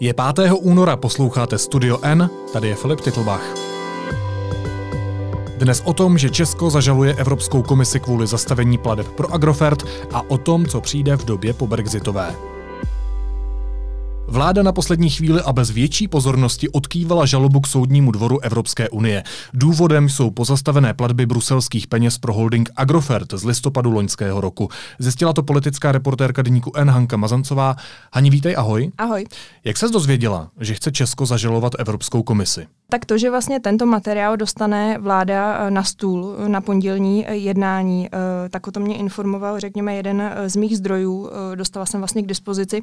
Je 0.00 0.14
5. 0.14 0.50
února, 0.60 0.96
posloucháte 0.96 1.58
Studio 1.58 1.98
N, 2.02 2.30
tady 2.52 2.68
je 2.68 2.74
Filip 2.74 3.00
Titlbach. 3.00 3.54
Dnes 5.58 5.82
o 5.84 5.92
tom, 5.92 6.18
že 6.18 6.30
Česko 6.30 6.70
zažaluje 6.70 7.14
Evropskou 7.14 7.62
komisi 7.62 8.00
kvůli 8.00 8.26
zastavení 8.26 8.78
pladeb 8.78 9.08
pro 9.08 9.34
Agrofert 9.34 9.82
a 10.12 10.30
o 10.30 10.38
tom, 10.38 10.66
co 10.66 10.80
přijde 10.80 11.16
v 11.16 11.24
době 11.24 11.52
po 11.52 11.66
Brexitové. 11.66 12.51
Vláda 14.32 14.62
na 14.62 14.72
poslední 14.72 15.10
chvíli 15.10 15.40
a 15.42 15.52
bez 15.52 15.70
větší 15.70 16.08
pozornosti 16.08 16.68
odkývala 16.68 17.26
žalobu 17.26 17.60
k 17.60 17.66
soudnímu 17.66 18.10
dvoru 18.10 18.40
Evropské 18.40 18.88
unie. 18.88 19.24
Důvodem 19.54 20.08
jsou 20.08 20.30
pozastavené 20.30 20.94
platby 20.94 21.26
bruselských 21.26 21.86
peněz 21.86 22.18
pro 22.18 22.34
holding 22.34 22.70
Agrofert 22.76 23.32
z 23.34 23.44
listopadu 23.44 23.90
loňského 23.90 24.40
roku. 24.40 24.68
Zjistila 24.98 25.32
to 25.32 25.42
politická 25.42 25.92
reportérka 25.92 26.42
deníku 26.42 26.72
N. 26.76 26.90
Hanka 26.90 27.16
Mazancová. 27.16 27.76
Hani, 28.12 28.30
vítej, 28.30 28.56
ahoj. 28.56 28.90
Ahoj. 28.98 29.24
Jak 29.64 29.76
se 29.76 29.88
dozvěděla, 29.88 30.50
že 30.60 30.74
chce 30.74 30.92
Česko 30.92 31.26
zažalovat 31.26 31.72
Evropskou 31.78 32.22
komisi? 32.22 32.66
Tak 32.92 33.04
to, 33.04 33.18
že 33.18 33.30
vlastně 33.30 33.60
tento 33.60 33.86
materiál 33.86 34.36
dostane 34.36 34.98
vláda 34.98 35.58
eh, 35.58 35.70
na 35.70 35.82
stůl 35.82 36.36
eh, 36.38 36.48
na 36.48 36.60
pondělní 36.60 37.28
eh, 37.28 37.34
jednání, 37.34 38.08
tak 38.50 38.66
o 38.66 38.70
tom 38.70 38.82
mě 38.82 38.96
informoval, 38.96 39.60
řekněme, 39.60 39.94
jeden 39.94 40.32
z 40.46 40.56
mých 40.56 40.76
zdrojů. 40.76 41.30
Dostala 41.54 41.86
jsem 41.86 42.00
vlastně 42.00 42.22
k 42.22 42.26
dispozici 42.26 42.82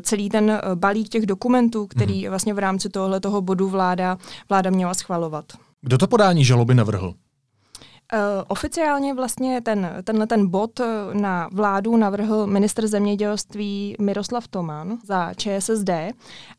celý 0.00 0.28
ten 0.28 0.60
balík 0.74 1.08
těch 1.08 1.26
dokumentů, 1.26 1.86
který 1.86 2.20
hmm. 2.20 2.30
vlastně 2.30 2.54
v 2.54 2.58
rámci 2.58 2.88
tohle 2.88 3.20
toho 3.20 3.42
bodu 3.42 3.68
vláda, 3.68 4.18
vláda 4.48 4.70
měla 4.70 4.94
schvalovat. 4.94 5.44
Kdo 5.80 5.98
to 5.98 6.06
podání 6.06 6.44
žaloby 6.44 6.74
navrhl? 6.74 7.14
Uh, 8.14 8.44
oficiálně 8.48 9.14
vlastně 9.14 9.60
ten, 9.60 9.90
tenhle 10.04 10.26
ten 10.26 10.48
bod 10.48 10.80
eh, 10.80 10.84
na 11.12 11.48
vládu 11.52 11.96
navrhl 11.96 12.46
minister 12.46 12.86
zemědělství 12.86 13.96
Miroslav 14.00 14.48
Toman 14.48 14.98
za 15.04 15.34
ČSSD, 15.34 15.90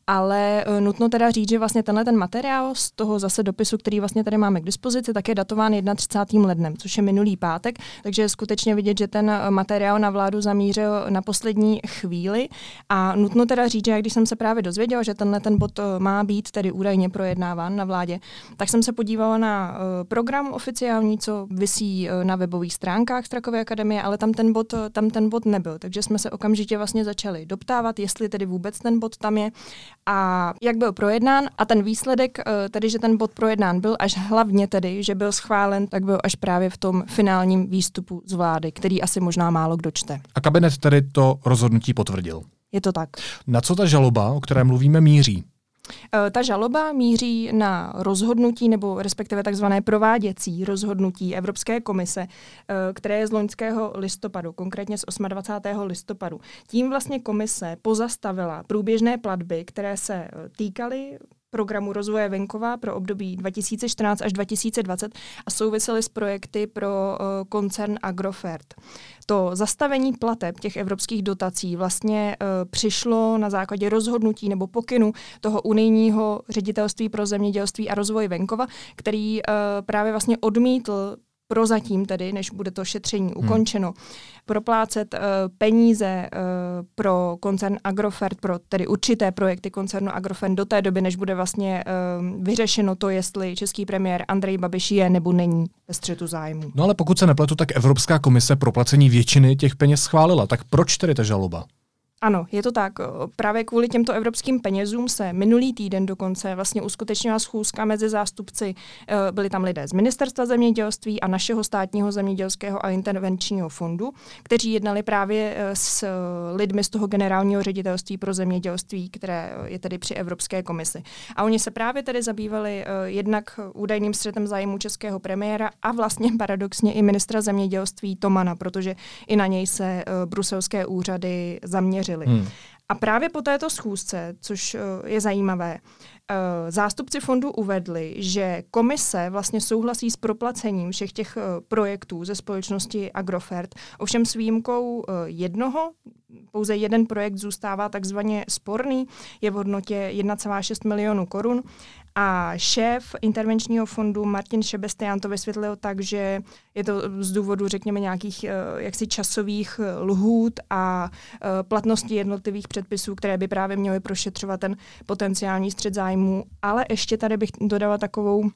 ale 0.06 0.64
uh, 0.68 0.80
nutno 0.80 1.08
teda 1.08 1.30
říct, 1.30 1.48
že 1.48 1.58
vlastně 1.58 1.82
tenhle 1.82 2.04
ten 2.04 2.16
materiál 2.16 2.74
z 2.74 2.90
toho 2.90 3.18
zase 3.18 3.42
dopisu, 3.42 3.78
který 3.78 4.00
vlastně 4.00 4.24
tady 4.24 4.38
máme 4.38 4.60
k 4.60 4.64
dispozici, 4.64 5.12
tak 5.12 5.28
je 5.28 5.34
datován 5.34 5.72
31. 5.96 6.48
lednem, 6.48 6.76
což 6.76 6.96
je 6.96 7.02
minulý 7.02 7.36
pátek, 7.36 7.78
takže 8.02 8.22
je 8.22 8.28
skutečně 8.28 8.74
vidět, 8.74 8.98
že 8.98 9.08
ten 9.08 9.32
materiál 9.50 9.98
na 9.98 10.10
vládu 10.10 10.40
zamířil 10.40 11.06
na 11.08 11.22
poslední 11.22 11.80
chvíli 11.86 12.48
a 12.88 13.16
nutno 13.16 13.46
teda 13.46 13.68
říct, 13.68 13.84
že 13.84 13.98
když 13.98 14.12
jsem 14.12 14.26
se 14.26 14.36
právě 14.36 14.62
dozvěděla, 14.62 15.02
že 15.02 15.14
tenhle 15.14 15.40
ten 15.40 15.58
bod 15.58 15.80
má 15.98 16.24
být 16.24 16.50
tedy 16.50 16.72
údajně 16.72 17.08
projednáván 17.08 17.76
na 17.76 17.84
vládě, 17.84 18.20
tak 18.56 18.68
jsem 18.68 18.82
se 18.82 18.92
podívala 18.92 19.38
na 19.38 19.78
program 20.08 20.52
oficiální, 20.52 21.18
co 21.18 21.37
visí 21.50 22.08
eh, 22.08 22.24
na 22.24 22.36
webových 22.36 22.74
stránkách 22.74 23.26
Strakové 23.26 23.60
akademie, 23.60 24.02
ale 24.02 24.18
tam 24.18 24.32
ten, 24.32 24.52
bod, 24.52 24.74
eh, 24.74 24.90
tam 24.90 25.10
ten 25.10 25.28
bod 25.28 25.46
nebyl. 25.46 25.78
Takže 25.78 26.02
jsme 26.02 26.18
se 26.18 26.30
okamžitě 26.30 26.76
vlastně 26.76 27.04
začali 27.04 27.46
doptávat, 27.46 27.98
jestli 27.98 28.28
tedy 28.28 28.46
vůbec 28.46 28.78
ten 28.78 28.98
bod 28.98 29.16
tam 29.16 29.38
je 29.38 29.50
a 30.06 30.54
jak 30.62 30.76
byl 30.76 30.92
projednán. 30.92 31.48
A 31.58 31.64
ten 31.64 31.82
výsledek, 31.82 32.38
eh, 32.38 32.68
tedy 32.68 32.90
že 32.90 32.98
ten 32.98 33.16
bod 33.16 33.30
projednán 33.32 33.80
byl, 33.80 33.96
až 33.98 34.18
hlavně 34.18 34.68
tedy, 34.68 35.02
že 35.02 35.14
byl 35.14 35.32
schválen, 35.32 35.86
tak 35.86 36.04
byl 36.04 36.18
až 36.24 36.34
právě 36.34 36.70
v 36.70 36.76
tom 36.76 37.04
finálním 37.06 37.66
výstupu 37.66 38.22
z 38.26 38.32
vlády, 38.32 38.72
který 38.72 39.02
asi 39.02 39.20
možná 39.20 39.50
málo 39.50 39.76
kdo 39.76 39.90
čte. 39.90 40.20
A 40.34 40.40
kabinet 40.40 40.78
tedy 40.78 41.02
to 41.02 41.38
rozhodnutí 41.44 41.94
potvrdil. 41.94 42.42
Je 42.72 42.80
to 42.80 42.92
tak. 42.92 43.08
Na 43.46 43.60
co 43.60 43.76
ta 43.76 43.86
žaloba, 43.86 44.30
o 44.30 44.40
které 44.40 44.64
mluvíme, 44.64 45.00
míří? 45.00 45.44
Eh, 46.14 46.30
ta 46.30 46.42
žaloba 46.42 46.92
míří 46.92 47.50
na 47.52 47.92
rozhodnutí 47.96 48.68
nebo 48.68 49.02
respektive 49.02 49.42
takzvané 49.42 49.80
prováděcí 49.80 50.64
rozhodnutí 50.64 51.36
Evropské 51.36 51.80
komise, 51.80 52.26
eh, 52.68 52.74
které 52.94 53.18
je 53.18 53.26
z 53.26 53.32
loňského 53.32 53.92
listopadu, 53.94 54.52
konkrétně 54.52 54.98
z 54.98 55.04
28. 55.28 55.84
listopadu. 55.86 56.40
Tím 56.66 56.88
vlastně 56.88 57.20
komise 57.20 57.76
pozastavila 57.82 58.62
průběžné 58.62 59.18
platby, 59.18 59.64
které 59.64 59.96
se 59.96 60.14
eh, 60.14 60.30
týkaly 60.56 61.18
programu 61.50 61.92
rozvoje 61.92 62.28
venkova 62.28 62.76
pro 62.76 62.94
období 62.94 63.36
2014 63.36 64.22
až 64.22 64.32
2020 64.32 65.14
a 65.46 65.50
souvisely 65.50 66.02
s 66.02 66.08
projekty 66.08 66.66
pro 66.66 66.88
uh, 66.88 67.26
koncern 67.48 67.98
Agrofert. 68.02 68.74
To 69.26 69.50
zastavení 69.52 70.12
plateb 70.12 70.60
těch 70.60 70.76
evropských 70.76 71.22
dotací 71.22 71.76
vlastně 71.76 72.36
uh, 72.40 72.70
přišlo 72.70 73.38
na 73.38 73.50
základě 73.50 73.88
rozhodnutí 73.88 74.48
nebo 74.48 74.66
pokynu 74.66 75.12
toho 75.40 75.62
unijního 75.62 76.40
ředitelství 76.48 77.08
pro 77.08 77.26
zemědělství 77.26 77.90
a 77.90 77.94
rozvoj 77.94 78.28
venkova, 78.28 78.66
který 78.96 79.42
uh, 79.42 79.54
právě 79.86 80.12
vlastně 80.12 80.38
odmítl 80.38 81.16
prozatím 81.48 82.06
tedy, 82.06 82.32
než 82.32 82.50
bude 82.50 82.70
to 82.70 82.84
šetření 82.84 83.32
hmm. 83.36 83.44
ukončeno, 83.44 83.94
proplácet 84.46 85.14
uh, 85.14 85.20
peníze 85.58 86.28
uh, 86.32 86.86
pro 86.94 87.36
koncern 87.40 87.76
Agrofert, 87.84 88.40
pro 88.40 88.58
tedy 88.58 88.86
určité 88.86 89.32
projekty 89.32 89.70
koncernu 89.70 90.14
Agrofert 90.14 90.54
do 90.54 90.64
té 90.64 90.82
doby, 90.82 91.00
než 91.00 91.16
bude 91.16 91.34
vlastně 91.34 91.84
uh, 91.86 92.44
vyřešeno 92.44 92.96
to, 92.96 93.08
jestli 93.08 93.56
český 93.56 93.86
premiér 93.86 94.24
Andrej 94.28 94.58
Babiš 94.58 94.90
je 94.90 95.10
nebo 95.10 95.32
není 95.32 95.66
ve 95.88 95.94
střetu 95.94 96.26
zájmu. 96.26 96.62
No 96.74 96.84
ale 96.84 96.94
pokud 96.94 97.18
se 97.18 97.26
nepletu, 97.26 97.54
tak 97.54 97.76
Evropská 97.76 98.18
komise 98.18 98.56
proplacení 98.56 99.08
většiny 99.08 99.56
těch 99.56 99.76
peněz 99.76 100.02
schválila. 100.02 100.46
Tak 100.46 100.64
proč 100.64 100.96
tedy 100.96 101.14
ta 101.14 101.22
žaloba? 101.22 101.64
Ano, 102.20 102.46
je 102.52 102.62
to 102.62 102.72
tak. 102.72 102.92
Právě 103.36 103.64
kvůli 103.64 103.88
těmto 103.88 104.12
evropským 104.12 104.60
penězům 104.60 105.08
se 105.08 105.32
minulý 105.32 105.72
týden 105.74 106.06
dokonce 106.06 106.54
vlastně 106.54 106.82
uskutečnila 106.82 107.38
schůzka 107.38 107.84
mezi 107.84 108.08
zástupci. 108.08 108.74
Eh, 109.08 109.32
byli 109.32 109.50
tam 109.50 109.64
lidé 109.64 109.88
z 109.88 109.92
Ministerstva 109.92 110.46
zemědělství 110.46 111.20
a 111.20 111.28
našeho 111.28 111.64
státního 111.64 112.12
zemědělského 112.12 112.86
a 112.86 112.90
intervenčního 112.90 113.68
fondu, 113.68 114.10
kteří 114.42 114.72
jednali 114.72 115.02
právě 115.02 115.54
eh, 115.56 115.76
s 115.76 116.06
lidmi 116.54 116.84
z 116.84 116.88
toho 116.88 117.06
generálního 117.06 117.62
ředitelství 117.62 118.18
pro 118.18 118.34
zemědělství, 118.34 119.08
které 119.08 119.52
je 119.64 119.78
tedy 119.78 119.98
při 119.98 120.14
Evropské 120.14 120.62
komisi. 120.62 121.02
A 121.36 121.44
oni 121.44 121.58
se 121.58 121.70
právě 121.70 122.02
tedy 122.02 122.22
zabývali 122.22 122.84
eh, 122.86 123.10
jednak 123.10 123.60
údajným 123.74 124.14
střetem 124.14 124.46
zájmu 124.46 124.78
českého 124.78 125.18
premiéra 125.18 125.70
a 125.82 125.92
vlastně 125.92 126.30
paradoxně 126.38 126.92
i 126.92 127.02
ministra 127.02 127.40
zemědělství 127.40 128.16
Tomana, 128.16 128.56
protože 128.56 128.96
i 129.26 129.36
na 129.36 129.46
něj 129.46 129.66
se 129.66 130.04
bruselské 130.26 130.86
úřady 130.86 131.60
zaměřily 131.62 132.07
hovořili. 132.16 132.26
Hmm. 132.26 132.48
A 132.88 132.94
právě 132.94 133.28
po 133.28 133.42
této 133.42 133.70
schůzce, 133.70 134.36
což 134.40 134.74
uh, 134.74 134.80
je 135.08 135.20
zajímavé, 135.20 135.78
uh, 135.78 136.36
zástupci 136.70 137.20
fondu 137.20 137.50
uvedli, 137.52 138.14
že 138.16 138.62
komise 138.70 139.30
vlastně 139.30 139.60
souhlasí 139.60 140.10
s 140.10 140.16
proplacením 140.16 140.92
všech 140.92 141.12
těch 141.12 141.36
uh, 141.36 141.42
projektů 141.68 142.24
ze 142.24 142.34
společnosti 142.34 143.12
Agrofert, 143.12 143.74
ovšem 143.98 144.26
s 144.26 144.34
výjimkou 144.34 145.04
jednoho, 145.24 145.92
pouze 146.52 146.76
jeden 146.76 147.06
projekt 147.06 147.36
zůstává 147.36 147.88
takzvaně 147.88 148.44
sporný, 148.48 149.06
je 149.40 149.50
v 149.50 149.54
hodnotě 149.54 150.10
1,6 150.14 150.88
milionů 150.88 151.26
korun 151.26 151.62
a 152.20 152.52
šéf 152.56 153.14
intervenčního 153.22 153.86
fondu 153.86 154.24
Martin 154.24 154.62
Šebestián 154.62 155.20
to 155.20 155.28
vysvětlil 155.28 155.76
tak, 155.76 156.00
že 156.00 156.40
je 156.74 156.84
to 156.84 157.02
z 157.20 157.32
důvodu, 157.32 157.68
řekněme, 157.68 158.00
nějakých 158.00 158.44
uh, 158.44 158.80
jaksi 158.80 159.06
časových 159.06 159.78
uh, 159.78 160.08
lhůt 160.08 160.60
a 160.70 161.10
uh, 161.10 161.48
platnosti 161.68 162.14
jednotlivých 162.14 162.68
předpisů, 162.68 163.14
které 163.14 163.38
by 163.38 163.48
právě 163.48 163.76
měly 163.76 164.00
prošetřovat 164.00 164.60
ten 164.60 164.76
potenciální 165.06 165.70
střed 165.70 165.94
zájmu. 165.94 166.44
Ale 166.62 166.84
ještě 166.90 167.16
tady 167.16 167.36
bych 167.36 167.50
dodala 167.60 167.98
takovou 167.98 168.50